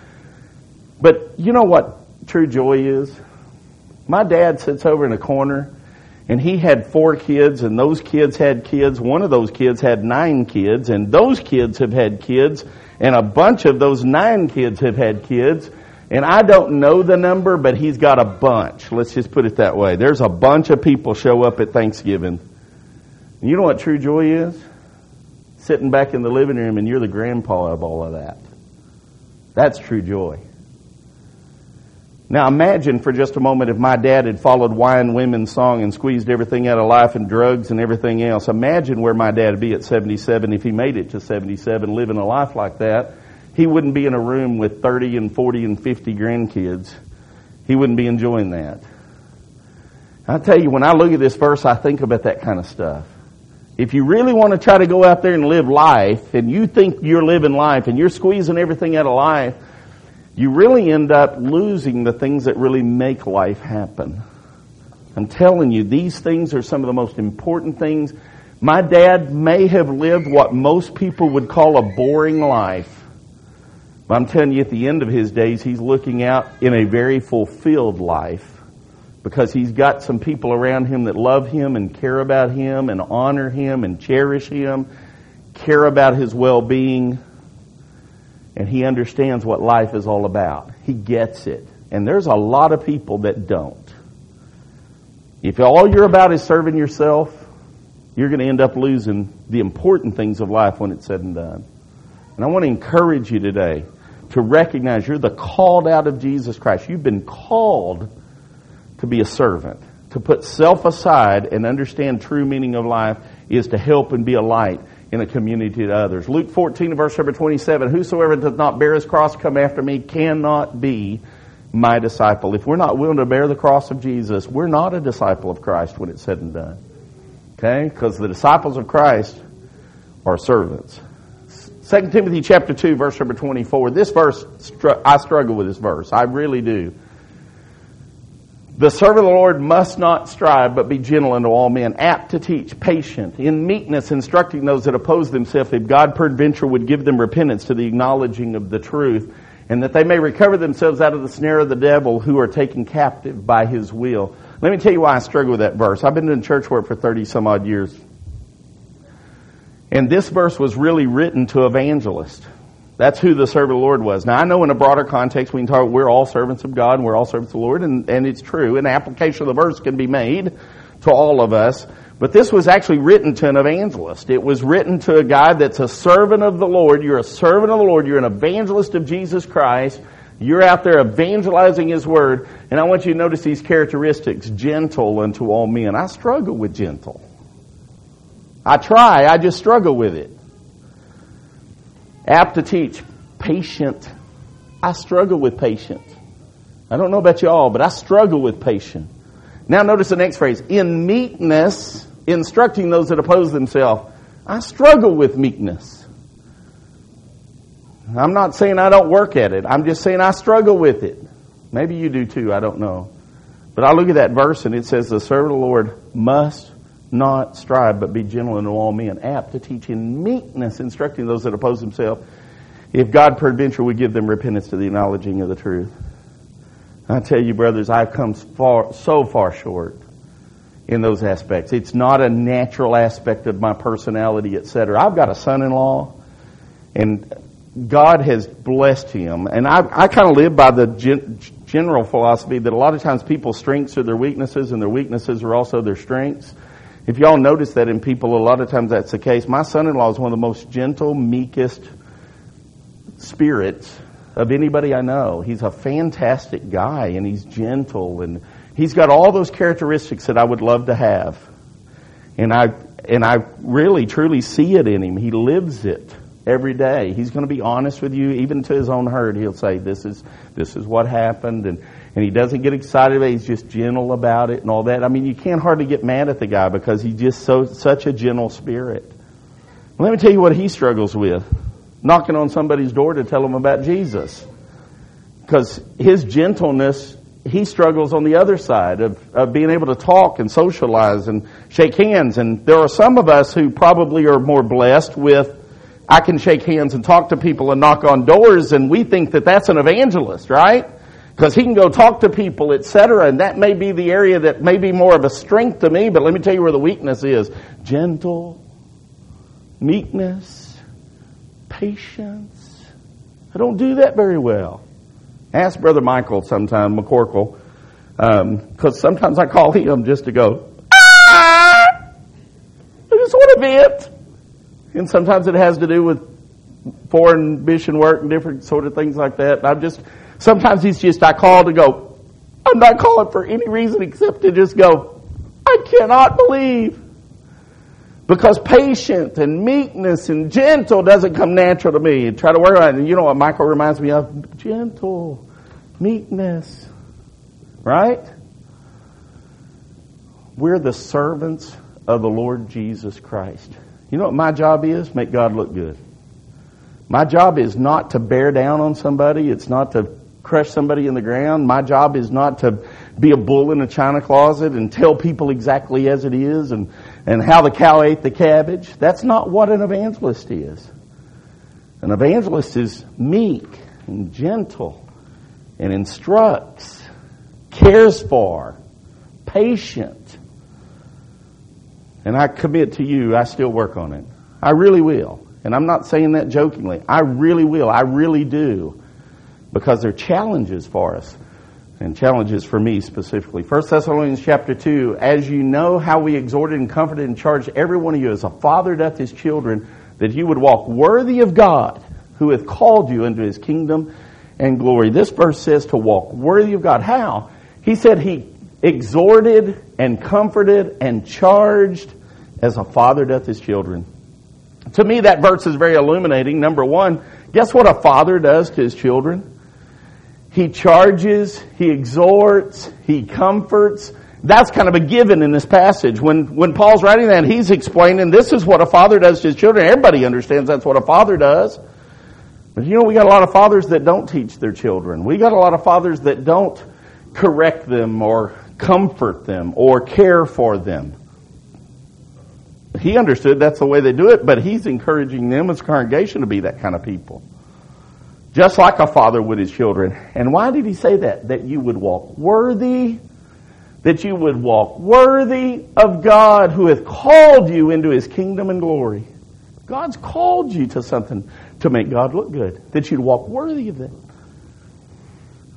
[0.98, 3.14] But you know what true joy is?
[4.08, 5.74] My dad sits over in a corner
[6.30, 9.00] and he had four kids and those kids had kids.
[9.00, 12.64] One of those kids had nine kids and those kids have had kids
[13.00, 15.68] and a bunch of those nine kids have had kids.
[16.08, 18.92] And I don't know the number, but he's got a bunch.
[18.92, 19.96] Let's just put it that way.
[19.96, 22.38] There's a bunch of people show up at Thanksgiving.
[23.42, 24.64] You know what true joy is?
[25.56, 28.38] Sitting back in the living room and you're the grandpa of all of that.
[29.54, 30.38] That's true joy.
[32.32, 35.92] Now imagine for just a moment if my dad had followed wine, women, song, and
[35.92, 38.46] squeezed everything out of life and drugs and everything else.
[38.46, 42.18] Imagine where my dad would be at 77 if he made it to 77 living
[42.18, 43.14] a life like that.
[43.56, 46.94] He wouldn't be in a room with 30 and 40 and 50 grandkids.
[47.66, 48.80] He wouldn't be enjoying that.
[50.28, 52.66] I tell you, when I look at this verse, I think about that kind of
[52.66, 53.06] stuff.
[53.76, 56.68] If you really want to try to go out there and live life, and you
[56.68, 59.56] think you're living life, and you're squeezing everything out of life,
[60.40, 64.22] you really end up losing the things that really make life happen.
[65.14, 68.14] I'm telling you, these things are some of the most important things.
[68.58, 73.04] My dad may have lived what most people would call a boring life.
[74.08, 76.84] But I'm telling you, at the end of his days, he's looking out in a
[76.84, 78.62] very fulfilled life
[79.22, 83.02] because he's got some people around him that love him and care about him and
[83.02, 84.86] honor him and cherish him,
[85.52, 87.18] care about his well-being
[88.56, 90.70] and he understands what life is all about.
[90.84, 91.66] He gets it.
[91.90, 93.76] And there's a lot of people that don't.
[95.42, 97.34] If all you're about is serving yourself,
[98.14, 101.34] you're going to end up losing the important things of life when it's said and
[101.34, 101.64] done.
[102.36, 103.84] And I want to encourage you today
[104.30, 106.88] to recognize you're the called out of Jesus Christ.
[106.88, 108.08] You've been called
[108.98, 109.80] to be a servant.
[110.10, 114.34] To put self aside and understand true meaning of life is to help and be
[114.34, 114.80] a light
[115.12, 116.28] in a community to others.
[116.28, 120.80] Luke 14 verse number 27, whosoever does not bear his cross come after me cannot
[120.80, 121.20] be
[121.72, 122.54] my disciple.
[122.54, 125.62] If we're not willing to bear the cross of Jesus, we're not a disciple of
[125.62, 126.78] Christ when it's said and done.
[127.58, 127.88] Okay?
[127.88, 129.40] Because the disciples of Christ
[130.24, 131.00] are servants.
[131.88, 133.90] 2 Timothy chapter 2 verse number 24.
[133.90, 134.44] This verse,
[135.04, 136.12] I struggle with this verse.
[136.12, 136.94] I really do.
[138.80, 142.30] The servant of the Lord must not strive, but be gentle unto all men, apt
[142.30, 147.04] to teach, patient, in meekness, instructing those that oppose themselves, if God peradventure would give
[147.04, 149.34] them repentance to the acknowledging of the truth,
[149.68, 152.46] and that they may recover themselves out of the snare of the devil who are
[152.46, 154.34] taken captive by his will.
[154.62, 156.02] Let me tell you why I struggle with that verse.
[156.02, 157.94] I've been doing church work for 30 some odd years.
[159.90, 162.46] And this verse was really written to evangelists.
[163.00, 164.26] That's who the servant of the Lord was.
[164.26, 166.96] Now I know in a broader context we can talk, we're all servants of God
[166.96, 168.76] and we're all servants of the Lord and, and it's true.
[168.76, 170.58] An application of the verse can be made
[171.00, 171.86] to all of us.
[172.18, 174.28] But this was actually written to an evangelist.
[174.28, 177.02] It was written to a guy that's a servant of the Lord.
[177.02, 178.06] You're a servant of the Lord.
[178.06, 179.98] You're an evangelist of Jesus Christ.
[180.38, 182.50] You're out there evangelizing His Word.
[182.70, 184.50] And I want you to notice these characteristics.
[184.50, 185.96] Gentle unto all men.
[185.96, 187.26] I struggle with gentle.
[188.66, 189.24] I try.
[189.24, 190.30] I just struggle with it.
[192.30, 193.02] Apt to teach.
[193.40, 194.08] Patient.
[194.82, 196.14] I struggle with patience.
[196.88, 199.12] I don't know about y'all, but I struggle with patience.
[199.68, 200.60] Now notice the next phrase.
[200.68, 204.12] In meekness, instructing those that oppose themselves.
[204.46, 206.06] I struggle with meekness.
[208.16, 209.64] I'm not saying I don't work at it.
[209.66, 211.22] I'm just saying I struggle with it.
[211.72, 212.52] Maybe you do too.
[212.52, 213.12] I don't know.
[213.74, 216.69] But I look at that verse and it says, the servant of the Lord must
[217.12, 221.44] not strive, but be gentle unto all men, apt to teach in meekness, instructing those
[221.44, 222.20] that oppose himself.
[222.92, 225.92] If God peradventure would give them repentance to the acknowledging of the truth.
[227.08, 229.96] I tell you, brothers, I've come far, so far short
[230.86, 231.72] in those aspects.
[231.72, 235.00] It's not a natural aspect of my personality, etc.
[235.00, 236.14] I've got a son-in-law,
[236.94, 237.32] and
[237.88, 239.46] God has blessed him.
[239.46, 243.02] And I, I kind of live by the gen, general philosophy that a lot of
[243.02, 246.52] times people's strengths are their weaknesses, and their weaknesses are also their strengths.
[247.06, 249.48] If y'all notice that in people, a lot of times that's the case.
[249.48, 251.82] My son-in-law is one of the most gentle, meekest
[253.18, 253.98] spirits
[254.36, 255.40] of anybody I know.
[255.40, 258.42] He's a fantastic guy, and he's gentle and
[258.80, 261.38] He's got all those characteristics that I would love to have.
[262.38, 262.68] And I,
[263.04, 265.18] and I really truly see it in him.
[265.18, 266.14] He lives it
[266.46, 267.12] every day.
[267.12, 269.36] He's going to be honest with you, even to his own hurt.
[269.36, 270.24] He'll say, this is,
[270.54, 271.66] this is what happened.
[271.66, 271.84] And,
[272.14, 273.32] and he doesn't get excited about it.
[273.32, 275.04] He's just gentle about it and all that.
[275.04, 278.06] I mean, you can't hardly get mad at the guy because he's just so, such
[278.06, 279.10] a gentle spirit.
[279.98, 281.44] Let me tell you what he struggles with.
[282.02, 284.44] Knocking on somebody's door to tell them about Jesus.
[285.42, 290.38] Because his gentleness he struggles on the other side of, of being able to talk
[290.38, 292.38] and socialize and shake hands.
[292.38, 295.56] And there are some of us who probably are more blessed with,
[296.08, 299.30] I can shake hands and talk to people and knock on doors, and we think
[299.30, 300.86] that that's an evangelist, right?
[301.40, 303.26] Because he can go talk to people, etc.
[303.26, 306.10] And that may be the area that may be more of a strength to me,
[306.10, 307.50] but let me tell you where the weakness is.
[307.82, 308.62] Gentle,
[309.80, 310.78] meekness,
[311.70, 312.84] patience.
[313.54, 314.84] I don't do that very well.
[315.54, 317.58] Ask Brother Michael sometime, McCorkle,
[318.16, 321.86] because um, sometimes I call him just to go, ah!
[323.10, 324.10] I just want to vent.
[324.92, 326.20] And sometimes it has to do with
[327.08, 329.64] foreign mission work and different sort of things like that.
[329.64, 330.02] I'm just,
[330.40, 332.18] sometimes he's just, I call to go,
[332.66, 335.22] I'm not calling for any reason except to just go,
[335.64, 337.00] I cannot believe.
[338.26, 342.26] Because patience and meekness and gentle doesn't come natural to me.
[342.26, 342.98] And try to work on it.
[342.98, 344.56] And you know what Michael reminds me of?
[344.56, 345.48] Gentle,
[345.98, 346.86] meekness.
[347.82, 348.24] Right?
[350.56, 351.76] We're the servants
[352.06, 353.72] of the Lord Jesus Christ.
[354.10, 355.12] You know what my job is?
[355.12, 355.98] Make God look good.
[357.08, 359.50] My job is not to bear down on somebody.
[359.50, 361.66] It's not to crush somebody in the ground.
[361.66, 362.86] My job is not to
[363.18, 366.92] be a bull in a china closet and tell people exactly as it is and
[367.26, 368.92] and how the cow ate the cabbage.
[368.98, 370.90] That's not what an evangelist is.
[372.02, 373.66] An evangelist is meek
[374.06, 375.06] and gentle
[375.78, 377.02] and instructs,
[377.70, 378.76] cares for,
[379.46, 380.38] patient.
[382.24, 384.24] And I commit to you, I still work on it.
[384.62, 385.46] I really will.
[385.64, 387.02] And I'm not saying that jokingly.
[387.08, 387.88] I really will.
[387.88, 388.99] I really do.
[389.72, 391.36] Because they're challenges for us
[392.00, 393.62] and challenges for me specifically.
[393.62, 397.98] 1 Thessalonians chapter 2, as you know how we exhorted and comforted and charged every
[397.98, 399.86] one of you as a father doth his children,
[400.18, 402.02] that you would walk worthy of God,
[402.38, 404.14] who hath called you into his kingdom
[404.58, 405.10] and glory.
[405.10, 407.02] This verse says to walk worthy of God.
[407.02, 407.50] How?
[407.82, 408.46] He said he
[408.82, 412.12] exhorted and comforted and charged
[412.62, 414.06] as a father doth his children.
[414.94, 416.60] To me, that verse is very illuminating.
[416.60, 419.49] Number one, guess what a father does to his children?
[420.52, 424.12] He charges, he exhorts, he comforts.
[424.42, 426.20] That's kind of a given in this passage.
[426.20, 429.56] When, when Paul's writing that, he's explaining this is what a father does to his
[429.56, 429.86] children.
[429.86, 431.78] Everybody understands that's what a father does.
[432.74, 435.24] But you know, we got a lot of fathers that don't teach their children.
[435.24, 436.82] We got a lot of fathers that don't
[437.34, 441.14] correct them or comfort them or care for them.
[442.98, 446.40] He understood that's the way they do it, but he's encouraging them as a congregation
[446.40, 447.42] to be that kind of people.
[448.52, 450.12] Just like a father would his children.
[450.34, 451.48] And why did he say that?
[451.48, 453.18] That you would walk worthy,
[454.02, 458.80] that you would walk worthy of God who hath called you into his kingdom and
[458.80, 459.24] glory.
[459.86, 461.48] God's called you to something
[461.80, 462.92] to make God look good.
[462.92, 464.10] That you'd walk worthy of that.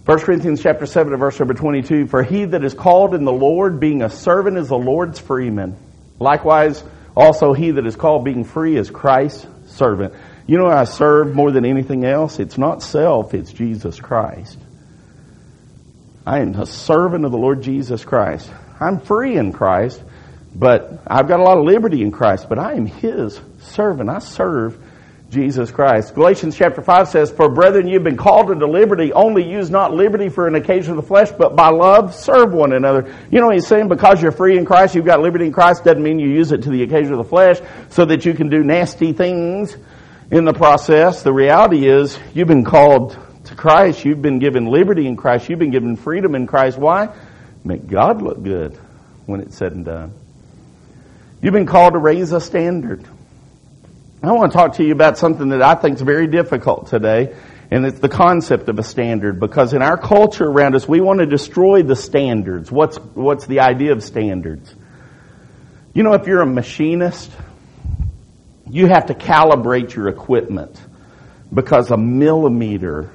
[0.06, 3.80] 1 Corinthians chapter 7 verse number 22, For he that is called in the Lord,
[3.80, 5.78] being a servant, is the Lord's freeman.
[6.20, 6.84] Likewise,
[7.16, 10.14] also he that is called being free is Christ's servant.
[10.46, 12.40] You know, I serve more than anything else.
[12.40, 14.58] It's not self, it's Jesus Christ.
[16.26, 18.50] I am a servant of the Lord Jesus Christ.
[18.80, 20.02] I'm free in Christ,
[20.54, 24.10] but I've got a lot of liberty in Christ, but I am His servant.
[24.10, 24.78] I serve
[25.30, 26.14] Jesus Christ.
[26.14, 30.30] Galatians chapter 5 says, For brethren, you've been called into liberty, only use not liberty
[30.30, 33.14] for an occasion of the flesh, but by love serve one another.
[33.32, 33.88] You know he's saying?
[33.88, 36.64] Because you're free in Christ, you've got liberty in Christ, doesn't mean you use it
[36.64, 39.76] to the occasion of the flesh so that you can do nasty things
[40.32, 41.24] in the process.
[41.24, 44.06] The reality is you've been called to Christ.
[44.06, 45.50] You've been given liberty in Christ.
[45.50, 46.78] You've been given freedom in Christ.
[46.78, 47.14] Why?
[47.64, 48.78] make God look good
[49.26, 50.14] when it's said and done.
[51.42, 53.06] You've been called to raise a standard.
[54.22, 57.36] I want to talk to you about something that I think is very difficult today,
[57.70, 59.40] and it's the concept of a standard.
[59.40, 62.72] Because in our culture around us, we want to destroy the standards.
[62.72, 64.74] What's, what's the idea of standards?
[65.94, 67.32] You know, if you're a machinist,
[68.74, 70.76] you have to calibrate your equipment
[71.54, 73.12] because a millimeter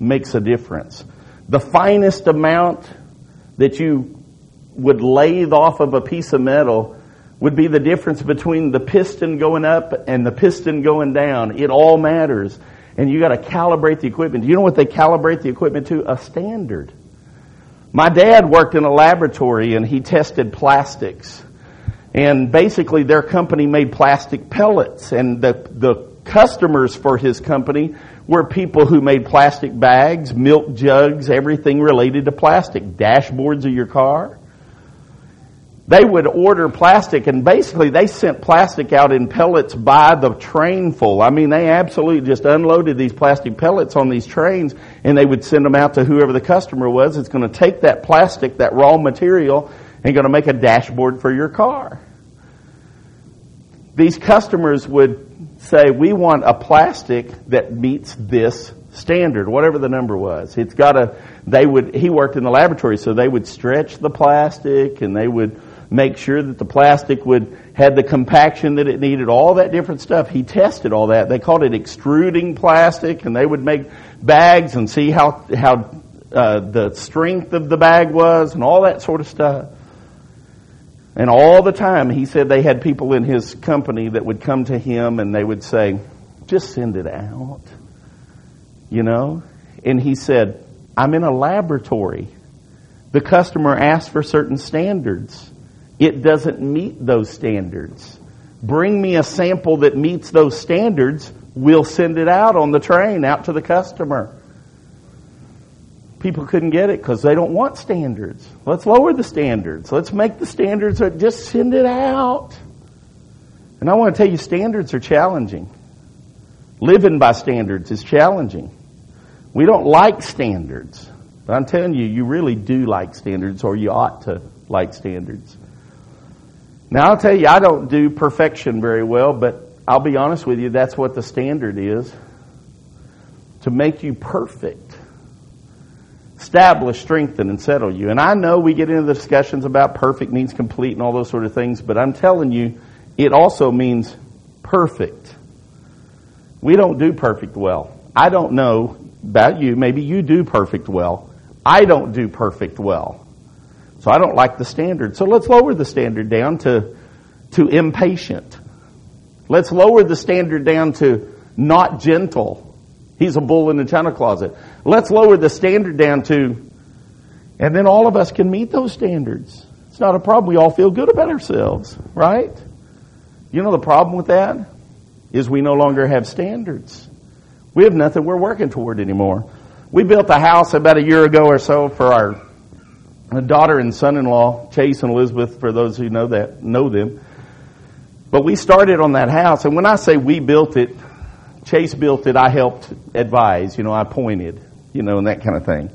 [0.00, 1.04] makes a difference.
[1.46, 2.88] The finest amount
[3.58, 4.24] that you
[4.72, 6.98] would lathe off of a piece of metal
[7.38, 11.58] would be the difference between the piston going up and the piston going down.
[11.58, 12.58] It all matters.
[12.96, 14.44] And you got to calibrate the equipment.
[14.44, 16.10] Do you know what they calibrate the equipment to?
[16.10, 16.94] A standard.
[17.92, 21.44] My dad worked in a laboratory and he tested plastics.
[22.18, 27.94] And basically their company made plastic pellets and the, the customers for his company
[28.26, 33.86] were people who made plastic bags, milk jugs, everything related to plastic, dashboards of your
[33.86, 34.36] car.
[35.86, 40.94] They would order plastic and basically they sent plastic out in pellets by the train
[40.94, 41.22] full.
[41.22, 45.44] I mean, they absolutely just unloaded these plastic pellets on these trains and they would
[45.44, 47.16] send them out to whoever the customer was.
[47.16, 49.70] It's going to take that plastic, that raw material,
[50.02, 52.00] and going to make a dashboard for your car.
[53.98, 60.16] These customers would say, we want a plastic that meets this standard, whatever the number
[60.16, 60.56] was.
[60.56, 64.08] It's got a, they would, he worked in the laboratory, so they would stretch the
[64.08, 69.00] plastic and they would make sure that the plastic would, had the compaction that it
[69.00, 70.30] needed, all that different stuff.
[70.30, 71.28] He tested all that.
[71.28, 73.90] They called it extruding plastic and they would make
[74.22, 79.02] bags and see how, how, uh, the strength of the bag was and all that
[79.02, 79.70] sort of stuff.
[81.18, 84.64] And all the time, he said they had people in his company that would come
[84.66, 85.98] to him and they would say,
[86.46, 87.62] just send it out.
[88.88, 89.42] You know?
[89.84, 90.64] And he said,
[90.96, 92.28] I'm in a laboratory.
[93.10, 95.50] The customer asks for certain standards.
[95.98, 98.18] It doesn't meet those standards.
[98.62, 101.32] Bring me a sample that meets those standards.
[101.56, 104.38] We'll send it out on the train out to the customer
[106.20, 108.48] people couldn't get it because they don't want standards.
[108.66, 109.92] Let's lower the standards.
[109.92, 112.58] Let's make the standards, or just send it out.
[113.80, 115.70] And I want to tell you, standards are challenging.
[116.80, 118.76] Living by standards is challenging.
[119.52, 121.08] We don't like standards.
[121.46, 125.56] But I'm telling you, you really do like standards, or you ought to like standards.
[126.90, 130.58] Now, I'll tell you, I don't do perfection very well, but I'll be honest with
[130.58, 132.12] you, that's what the standard is.
[133.62, 134.87] To make you perfect
[136.38, 138.10] establish, strengthen, and settle you.
[138.10, 141.28] And I know we get into the discussions about perfect means complete and all those
[141.28, 142.80] sort of things, but I'm telling you,
[143.16, 144.16] it also means
[144.62, 145.34] perfect.
[146.60, 147.98] We don't do perfect well.
[148.14, 149.74] I don't know about you.
[149.74, 151.30] Maybe you do perfect well.
[151.66, 153.26] I don't do perfect well.
[154.00, 155.16] So I don't like the standard.
[155.16, 156.96] So let's lower the standard down to,
[157.52, 158.56] to impatient.
[159.48, 162.67] Let's lower the standard down to not gentle
[163.18, 164.56] He's a bull in the china closet.
[164.84, 166.70] Let's lower the standard down to,
[167.58, 169.66] and then all of us can meet those standards.
[169.88, 170.46] It's not a problem.
[170.46, 172.56] We all feel good about ourselves, right?
[173.50, 174.56] You know the problem with that
[175.32, 177.08] is we no longer have standards.
[177.74, 179.50] We have nothing we're working toward anymore.
[179.90, 182.42] We built a house about a year ago or so for our
[183.40, 187.20] daughter and son-in-law, Chase and Elizabeth, for those who know that, know them.
[188.30, 190.94] But we started on that house, and when I say we built it,
[191.68, 194.58] Chase built it, I helped advise, you know, I pointed,
[194.94, 195.90] you know, and that kind of thing.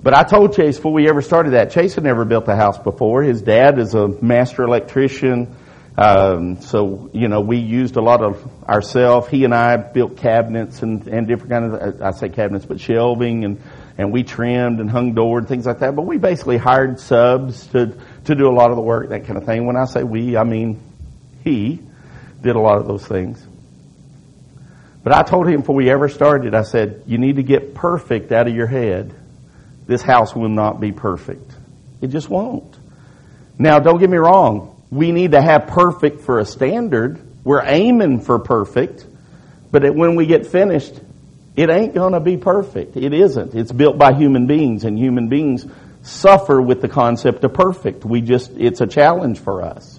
[0.00, 2.78] But I told Chase before we ever started that, Chase had never built a house
[2.78, 3.22] before.
[3.22, 5.56] His dad is a master electrician.
[5.98, 9.28] Um, so, you know, we used a lot of ourselves.
[9.28, 13.44] He and I built cabinets and, and different kind of, I say cabinets, but shelving
[13.44, 13.60] and,
[13.98, 15.96] and we trimmed and hung door and things like that.
[15.96, 19.36] But we basically hired subs to, to do a lot of the work, that kind
[19.36, 19.66] of thing.
[19.66, 20.80] When I say we, I mean
[21.42, 21.80] he
[22.40, 23.44] did a lot of those things.
[25.02, 28.30] But I told him before we ever started, I said, you need to get perfect
[28.30, 29.14] out of your head.
[29.86, 31.50] This house will not be perfect.
[32.00, 32.76] It just won't.
[33.58, 34.82] Now, don't get me wrong.
[34.90, 37.20] We need to have perfect for a standard.
[37.44, 39.04] We're aiming for perfect.
[39.70, 40.94] But when we get finished,
[41.56, 42.96] it ain't going to be perfect.
[42.96, 43.54] It isn't.
[43.54, 45.66] It's built by human beings, and human beings
[46.02, 48.04] suffer with the concept of perfect.
[48.04, 49.98] We just, it's a challenge for us.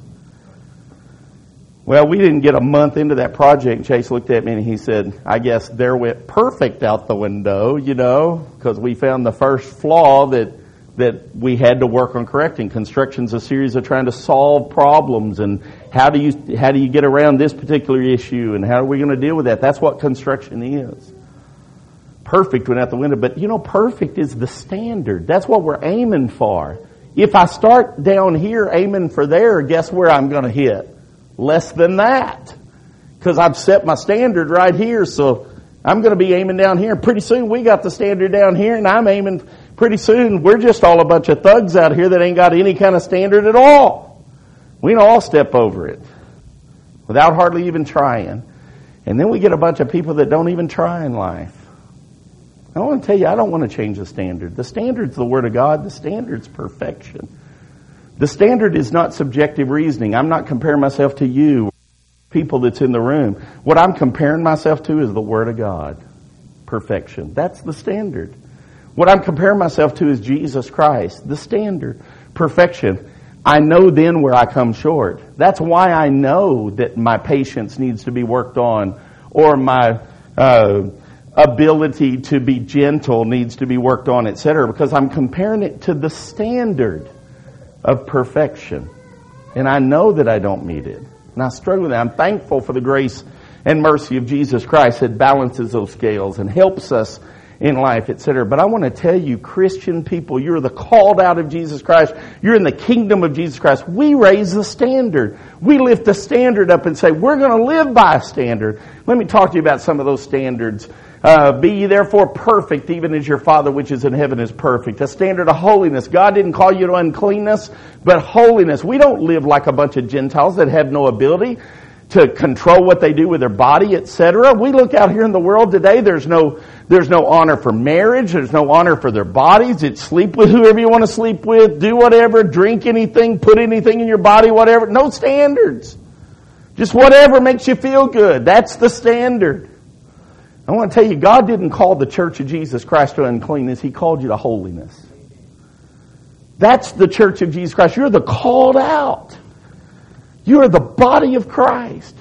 [1.85, 3.83] Well, we didn't get a month into that project.
[3.83, 7.75] Chase looked at me and he said, I guess there went perfect out the window,
[7.75, 10.53] you know, because we found the first flaw that,
[10.95, 12.69] that we had to work on correcting.
[12.69, 15.61] Construction's a series of trying to solve problems and
[15.91, 18.97] how do you, how do you get around this particular issue and how are we
[18.97, 19.59] going to deal with that?
[19.59, 21.11] That's what construction is.
[22.23, 25.27] Perfect went out the window, but you know, perfect is the standard.
[25.27, 26.87] That's what we're aiming for.
[27.17, 30.92] If I start down here aiming for there, guess where I'm going to hit?
[31.37, 32.55] Less than that.
[33.17, 35.47] Because I've set my standard right here, so
[35.85, 36.95] I'm going to be aiming down here.
[36.95, 40.83] Pretty soon we got the standard down here and I'm aiming pretty soon we're just
[40.83, 43.55] all a bunch of thugs out here that ain't got any kind of standard at
[43.55, 44.25] all.
[44.81, 46.01] We all step over it
[47.07, 48.43] without hardly even trying.
[49.05, 51.55] And then we get a bunch of people that don't even try in life.
[52.75, 54.55] I want to tell you, I don't want to change the standard.
[54.55, 55.83] The standard's the Word of God.
[55.83, 57.27] The standard's perfection.
[58.17, 60.13] The standard is not subjective reasoning.
[60.15, 61.71] I'm not comparing myself to you,
[62.29, 63.35] people that's in the room.
[63.63, 66.01] What I'm comparing myself to is the Word of God.
[66.65, 67.33] Perfection.
[67.33, 68.33] That's the standard.
[68.95, 72.01] What I'm comparing myself to is Jesus Christ, the standard.
[72.35, 73.11] Perfection.
[73.45, 75.21] I know then where I come short.
[75.37, 79.01] That's why I know that my patience needs to be worked on
[79.31, 79.99] or my
[80.37, 80.89] uh,
[81.33, 84.67] ability to be gentle needs to be worked on, etc.
[84.67, 87.09] Because I'm comparing it to the standard
[87.83, 88.89] of perfection.
[89.55, 91.01] And I know that I don't meet it.
[91.33, 91.99] And I struggle with that.
[91.99, 93.23] I'm thankful for the grace
[93.65, 97.19] and mercy of Jesus Christ that balances those scales and helps us
[97.59, 98.45] in life, etc.
[98.45, 102.13] But I want to tell you, Christian people, you're the called out of Jesus Christ.
[102.41, 103.87] You're in the kingdom of Jesus Christ.
[103.87, 105.39] We raise the standard.
[105.61, 108.81] We lift the standard up and say, we're going to live by a standard.
[109.05, 110.89] Let me talk to you about some of those standards.
[111.23, 114.99] Uh, be ye therefore perfect, even as your Father which is in heaven is perfect.
[114.99, 116.09] A standard of holiness.
[116.09, 117.71] God didn't call you to uncleanness,
[118.03, 118.83] but holiness.
[118.83, 121.59] We don't live like a bunch of Gentiles that have no ability
[122.09, 124.53] to control what they do with their body, etc.
[124.53, 128.33] We look out here in the world today, there's no, there's no honor for marriage,
[128.33, 129.81] there's no honor for their bodies.
[129.81, 134.01] It's sleep with whoever you want to sleep with, do whatever, drink anything, put anything
[134.01, 134.87] in your body, whatever.
[134.87, 135.97] No standards.
[136.75, 138.45] Just whatever makes you feel good.
[138.45, 139.72] That's the standard.
[140.67, 143.81] I want to tell you, God didn't call the church of Jesus Christ to uncleanness.
[143.81, 145.05] He called you to holiness.
[146.57, 147.97] That's the church of Jesus Christ.
[147.97, 149.37] You're the called out.
[150.45, 152.15] You are the body of Christ.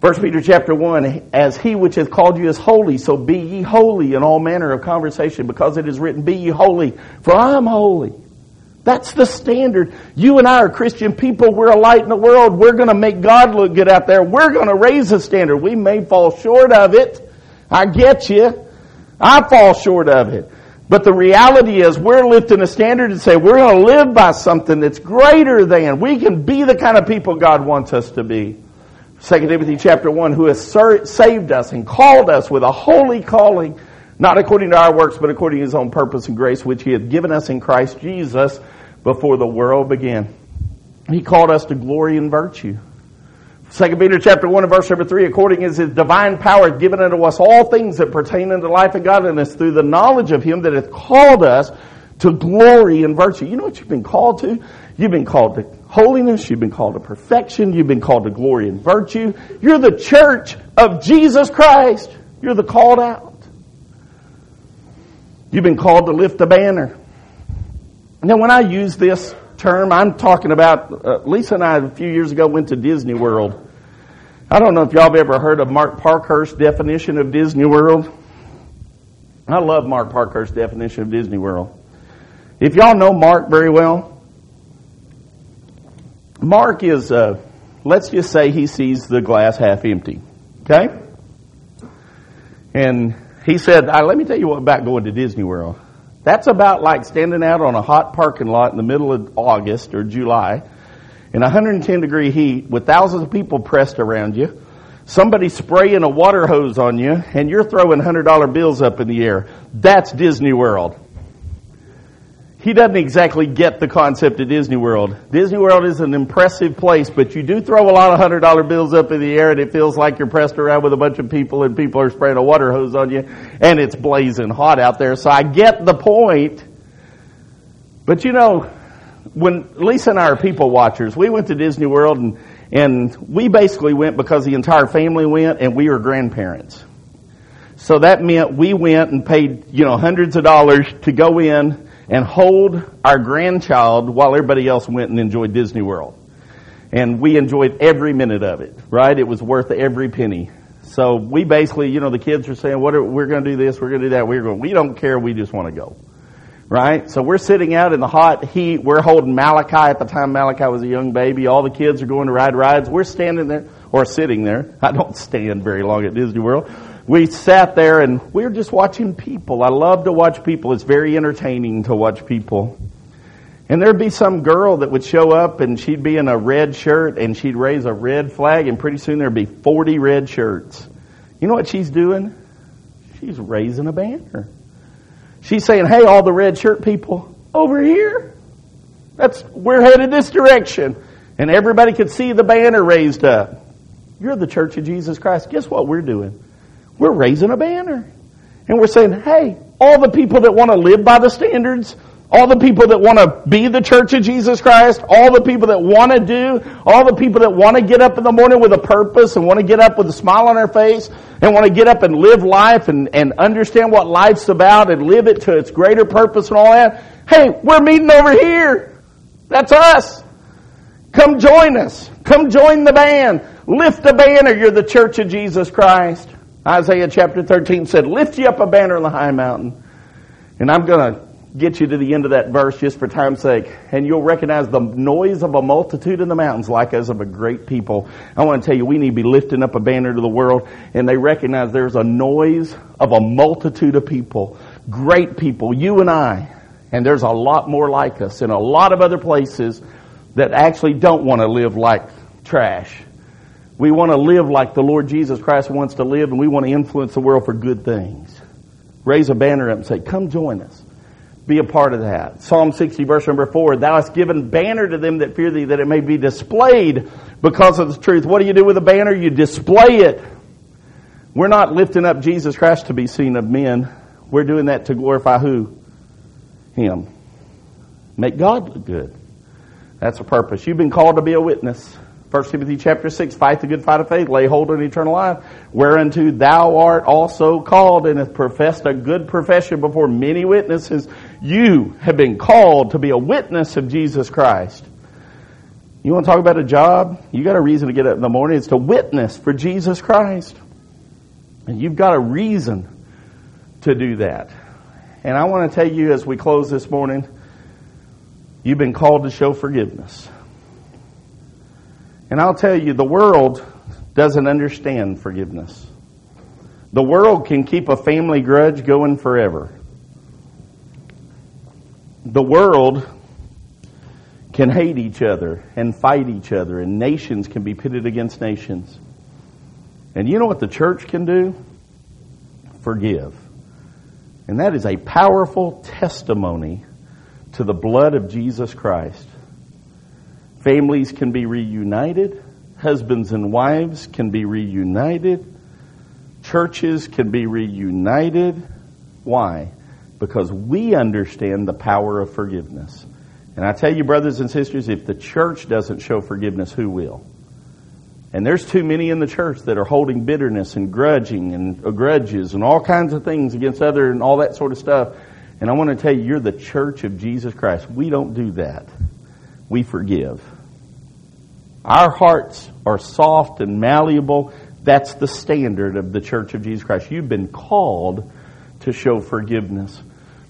[0.00, 3.62] 1 Peter chapter 1, as he which hath called you is holy, so be ye
[3.62, 7.56] holy in all manner of conversation, because it is written, be ye holy, for I
[7.56, 8.12] am holy.
[8.84, 9.94] That's the standard.
[10.14, 11.54] You and I are Christian people.
[11.54, 12.52] We're a light in the world.
[12.52, 14.22] We're going to make God look good out there.
[14.22, 15.56] We're going to raise the standard.
[15.56, 17.32] We may fall short of it.
[17.70, 18.66] I get you.
[19.18, 20.50] I fall short of it.
[20.86, 24.32] But the reality is we're lifting a standard and say we're going to live by
[24.32, 25.98] something that's greater than.
[25.98, 28.60] We can be the kind of people God wants us to be.
[29.22, 33.80] 2 Timothy chapter 1, who has saved us and called us with a holy calling,
[34.18, 36.92] not according to our works, but according to his own purpose and grace, which he
[36.92, 38.60] hath given us in Christ Jesus
[39.02, 40.34] before the world began.
[41.10, 42.78] He called us to glory and virtue.
[43.72, 47.00] 2 Peter chapter 1 and verse number 3, according as his divine power hath given
[47.00, 50.62] unto us all things that pertain unto life and godliness through the knowledge of him
[50.62, 51.72] that hath called us
[52.20, 53.46] to glory and virtue.
[53.46, 54.62] You know what you've been called to?
[54.96, 56.48] You've been called to holiness.
[56.48, 57.72] You've been called to perfection.
[57.72, 59.34] You've been called to glory and virtue.
[59.60, 62.10] You're the church of Jesus Christ.
[62.40, 63.33] You're the called out.
[65.54, 66.98] You've been called to lift a banner.
[68.24, 72.08] Now, when I use this term, I'm talking about, uh, Lisa and I a few
[72.08, 73.70] years ago went to Disney World.
[74.50, 78.10] I don't know if y'all have ever heard of Mark Parkhurst's definition of Disney World.
[79.46, 81.72] I love Mark Parkhurst's definition of Disney World.
[82.58, 84.20] If y'all know Mark very well,
[86.40, 87.40] Mark is, uh,
[87.84, 90.20] let's just say he sees the glass half empty.
[90.62, 90.88] Okay?
[92.74, 93.14] And
[93.44, 95.78] he said, let me tell you what about going to Disney World.
[96.22, 99.94] That's about like standing out on a hot parking lot in the middle of August
[99.94, 100.62] or July
[101.34, 104.62] in 110 degree heat with thousands of people pressed around you,
[105.04, 109.22] somebody spraying a water hose on you, and you're throwing $100 bills up in the
[109.22, 109.48] air.
[109.74, 110.98] That's Disney World.
[112.64, 115.14] He doesn't exactly get the concept of Disney World.
[115.30, 118.62] Disney World is an impressive place, but you do throw a lot of hundred dollar
[118.62, 121.18] bills up in the air and it feels like you're pressed around with a bunch
[121.18, 123.18] of people and people are spraying a water hose on you
[123.60, 125.14] and it's blazing hot out there.
[125.14, 126.64] So I get the point.
[128.06, 128.60] But you know,
[129.34, 132.38] when Lisa and I are people watchers, we went to Disney World and,
[132.72, 136.82] and we basically went because the entire family went and we were grandparents.
[137.76, 141.83] So that meant we went and paid, you know, hundreds of dollars to go in
[142.08, 146.18] and hold our grandchild while everybody else went and enjoyed Disney World.
[146.92, 149.18] And we enjoyed every minute of it, right?
[149.18, 150.50] It was worth every penny.
[150.82, 153.56] So we basically, you know, the kids are saying, "What are, we're going to do
[153.56, 154.60] this, we're going to do that." We're going.
[154.60, 155.18] We don't care.
[155.18, 155.96] We just want to go,
[156.68, 157.10] right?
[157.10, 158.84] So we're sitting out in the hot heat.
[158.84, 160.32] We're holding Malachi at the time.
[160.32, 161.48] Malachi was a young baby.
[161.48, 162.88] All the kids are going to ride rides.
[162.88, 164.76] We're standing there or sitting there.
[164.80, 166.70] I don't stand very long at Disney World
[167.06, 169.62] we sat there and we were just watching people.
[169.62, 170.72] I love to watch people.
[170.72, 172.78] It's very entertaining to watch people.
[173.68, 176.76] And there'd be some girl that would show up and she'd be in a red
[176.76, 180.86] shirt and she'd raise a red flag and pretty soon there'd be 40 red shirts.
[181.40, 182.34] You know what she's doing?
[183.20, 184.48] She's raising a banner.
[185.42, 188.34] She's saying, hey, all the red shirt people, over here.
[189.16, 190.96] That's, we're headed this direction.
[191.38, 193.64] And everybody could see the banner raised up.
[194.20, 195.50] You're the church of Jesus Christ.
[195.50, 196.43] Guess what we're doing?
[196.98, 198.10] We're raising a banner.
[198.68, 201.96] And we're saying, hey, all the people that want to live by the standards
[202.34, 205.68] all the people that want to be the church of Jesus Christ, all the people
[205.68, 208.58] that want to do, all the people that want to get up in the morning
[208.58, 211.08] with a purpose and want to get up with a smile on their face
[211.40, 215.02] and want to get up and live life and, and understand what life's about and
[215.02, 217.04] live it to its greater purpose and all that.
[217.28, 219.00] Hey, we're meeting over here.
[219.48, 220.24] That's us.
[221.12, 222.10] Come join us.
[222.24, 223.42] Come join the band.
[223.68, 224.52] Lift the banner.
[224.52, 226.28] You're the church of Jesus Christ.
[226.66, 229.82] Isaiah chapter 13 said, lift you up a banner on the high mountain.
[230.58, 231.20] And I'm going to
[231.56, 234.68] get you to the end of that verse just for time's sake, and you'll recognize
[234.68, 238.08] the noise of a multitude in the mountains like as of a great people.
[238.36, 240.28] I want to tell you, we need to be lifting up a banner to the
[240.28, 244.58] world, and they recognize there's a noise of a multitude of people,
[244.90, 246.52] great people, you and I,
[246.90, 249.80] and there's a lot more like us in a lot of other places
[250.34, 252.08] that actually don't want to live like
[252.44, 253.00] trash.
[253.76, 256.66] We want to live like the Lord Jesus Christ wants to live, and we want
[256.66, 258.40] to influence the world for good things.
[259.04, 260.82] Raise a banner up and say, come join us
[261.46, 262.42] be a part of that.
[262.42, 265.80] Psalm 60 verse number 4, Thou hast given banner to them that fear thee that
[265.80, 267.10] it may be displayed
[267.42, 268.24] because of the truth.
[268.24, 269.14] What do you do with a banner?
[269.14, 270.22] You display it.
[271.34, 273.88] We're not lifting up Jesus Christ to be seen of men.
[274.30, 275.76] We're doing that to glorify who?
[276.74, 277.08] Him.
[278.16, 279.14] Make God look good.
[279.98, 280.66] That's a purpose.
[280.66, 281.96] You've been called to be a witness.
[282.34, 285.44] 1 Timothy chapter 6, fight the good fight of faith, lay hold on eternal life,
[285.72, 291.06] whereunto thou art also called and hast professed a good profession before many witnesses.
[291.40, 294.84] You have been called to be a witness of Jesus Christ.
[296.02, 297.24] You want to talk about a job?
[297.30, 298.58] You got a reason to get up in the morning.
[298.58, 300.56] It's to witness for Jesus Christ.
[301.68, 302.88] And you've got a reason
[303.82, 304.50] to do that.
[305.22, 307.28] And I want to tell you as we close this morning,
[308.64, 310.28] you've been called to show forgiveness.
[312.34, 313.64] And I'll tell you, the world
[314.12, 315.86] doesn't understand forgiveness.
[316.92, 319.72] The world can keep a family grudge going forever.
[322.24, 323.08] The world
[324.52, 328.98] can hate each other and fight each other, and nations can be pitted against nations.
[330.16, 331.54] And you know what the church can do?
[332.80, 333.32] Forgive.
[334.48, 336.84] And that is a powerful testimony
[337.52, 339.28] to the blood of Jesus Christ.
[340.64, 342.42] Families can be reunited.
[342.78, 345.54] Husbands and wives can be reunited.
[346.42, 348.66] Churches can be reunited.
[349.24, 349.72] Why?
[350.18, 353.04] Because we understand the power of forgiveness.
[353.56, 357.26] And I tell you, brothers and sisters, if the church doesn't show forgiveness, who will?
[358.32, 361.90] And there's too many in the church that are holding bitterness and grudging and uh,
[361.90, 365.14] grudges and all kinds of things against other and all that sort of stuff.
[365.60, 367.88] And I want to tell you, you're the church of Jesus Christ.
[367.90, 368.86] We don't do that.
[369.68, 370.42] We forgive.
[371.84, 374.54] Our hearts are soft and malleable.
[374.82, 377.10] That's the standard of the Church of Jesus Christ.
[377.10, 378.30] You've been called
[378.80, 380.00] to show forgiveness.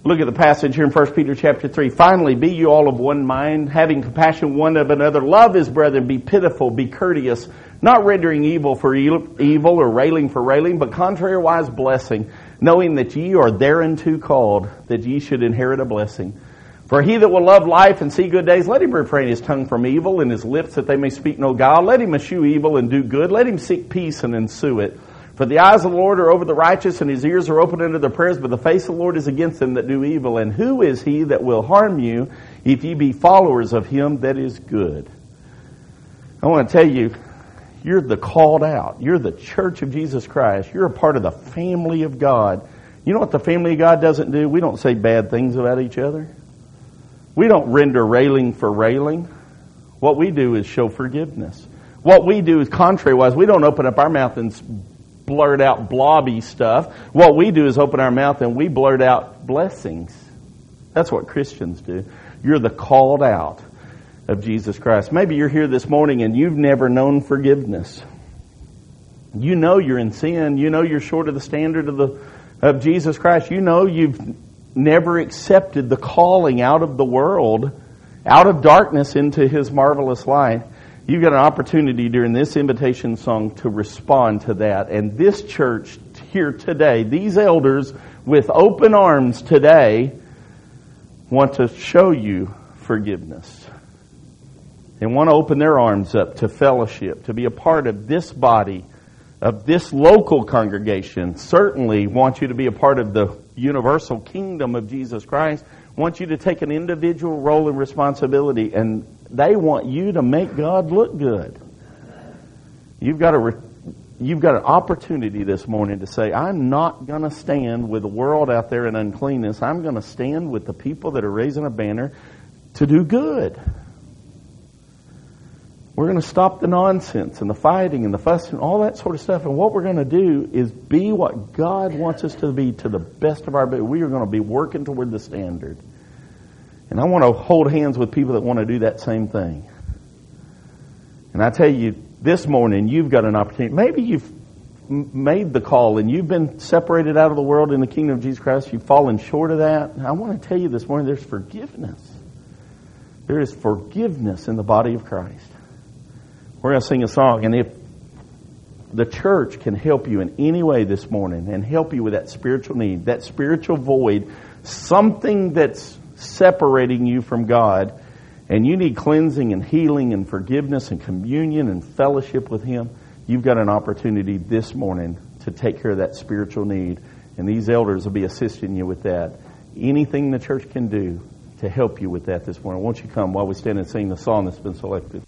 [0.04, 1.88] Look at the passage here in 1 Peter chapter 3.
[1.88, 5.22] Finally, be you all of one mind, having compassion one of another.
[5.22, 7.48] Love his brethren, be pitiful, be courteous,
[7.80, 12.30] not rendering evil for evil or railing for railing, but contrariwise blessing,
[12.60, 16.38] knowing that ye are thereunto called, that ye should inherit a blessing.
[16.86, 19.66] For he that will love life and see good days, let him refrain his tongue
[19.66, 21.82] from evil and his lips that they may speak no guile.
[21.82, 23.32] Let him eschew evil and do good.
[23.32, 24.98] Let him seek peace and ensue it.
[25.36, 27.80] For the eyes of the Lord are over the righteous and his ears are open
[27.80, 30.38] unto their prayers, but the face of the Lord is against them that do evil.
[30.38, 32.30] And who is he that will harm you
[32.64, 35.10] if ye be followers of him that is good?
[36.42, 37.14] I want to tell you,
[37.82, 39.00] you're the called out.
[39.00, 40.72] You're the church of Jesus Christ.
[40.72, 42.68] You're a part of the family of God.
[43.04, 44.48] You know what the family of God doesn't do?
[44.48, 46.28] We don't say bad things about each other.
[47.34, 49.24] We don't render railing for railing.
[50.00, 51.66] What we do is show forgiveness.
[52.02, 53.34] What we do is contrary-wise.
[53.34, 54.52] We don't open up our mouth and
[55.24, 56.94] blurt out blobby stuff.
[57.12, 60.14] What we do is open our mouth and we blurt out blessings.
[60.92, 62.04] That's what Christians do.
[62.42, 63.60] You're the called out
[64.28, 65.12] of Jesus Christ.
[65.12, 68.02] Maybe you're here this morning and you've never known forgiveness.
[69.34, 70.58] You know you're in sin.
[70.58, 72.18] You know you're short of the standard of the
[72.62, 73.50] of Jesus Christ.
[73.50, 74.36] You know you've
[74.74, 77.70] never accepted the calling out of the world,
[78.26, 80.62] out of darkness into his marvelous light,
[81.06, 84.90] you've got an opportunity during this invitation song to respond to that.
[84.90, 85.98] And this church
[86.32, 87.92] here today, these elders
[88.24, 90.12] with open arms today,
[91.30, 93.66] want to show you forgiveness.
[95.00, 98.32] And want to open their arms up to fellowship, to be a part of this
[98.32, 98.86] body,
[99.40, 104.74] of this local congregation, certainly want you to be a part of the universal kingdom
[104.74, 105.64] of Jesus Christ,
[105.96, 110.56] want you to take an individual role and responsibility, and they want you to make
[110.56, 111.60] God look good.
[113.00, 113.62] You've got a
[114.20, 118.08] you've got an opportunity this morning to say, I'm not going to stand with the
[118.08, 119.60] world out there in uncleanness.
[119.60, 122.12] I'm going to stand with the people that are raising a banner
[122.74, 123.60] to do good.
[125.96, 128.96] We're going to stop the nonsense and the fighting and the fussing, and all that
[128.96, 129.44] sort of stuff.
[129.44, 132.88] And what we're going to do is be what God wants us to be to
[132.88, 133.86] the best of our ability.
[133.86, 135.78] We are going to be working toward the standard.
[136.90, 139.68] And I want to hold hands with people that want to do that same thing.
[141.32, 143.74] And I tell you, this morning you've got an opportunity.
[143.74, 144.30] Maybe you've
[144.88, 148.22] made the call and you've been separated out of the world in the kingdom of
[148.22, 148.72] Jesus Christ.
[148.72, 149.90] You've fallen short of that.
[149.90, 152.00] And I want to tell you this morning there's forgiveness.
[153.26, 155.50] There is forgiveness in the body of Christ.
[156.64, 157.76] We're going to sing a song, and if
[158.90, 162.30] the church can help you in any way this morning and help you with that
[162.30, 168.02] spiritual need, that spiritual void, something that's separating you from God,
[168.48, 172.88] and you need cleansing and healing and forgiveness and communion and fellowship with Him,
[173.26, 176.98] you've got an opportunity this morning to take care of that spiritual need.
[177.36, 179.38] And these elders will be assisting you with that.
[179.76, 181.20] Anything the church can do
[181.58, 182.82] to help you with that this morning.
[182.82, 185.24] Won't you come while we stand and sing the song that's been selected?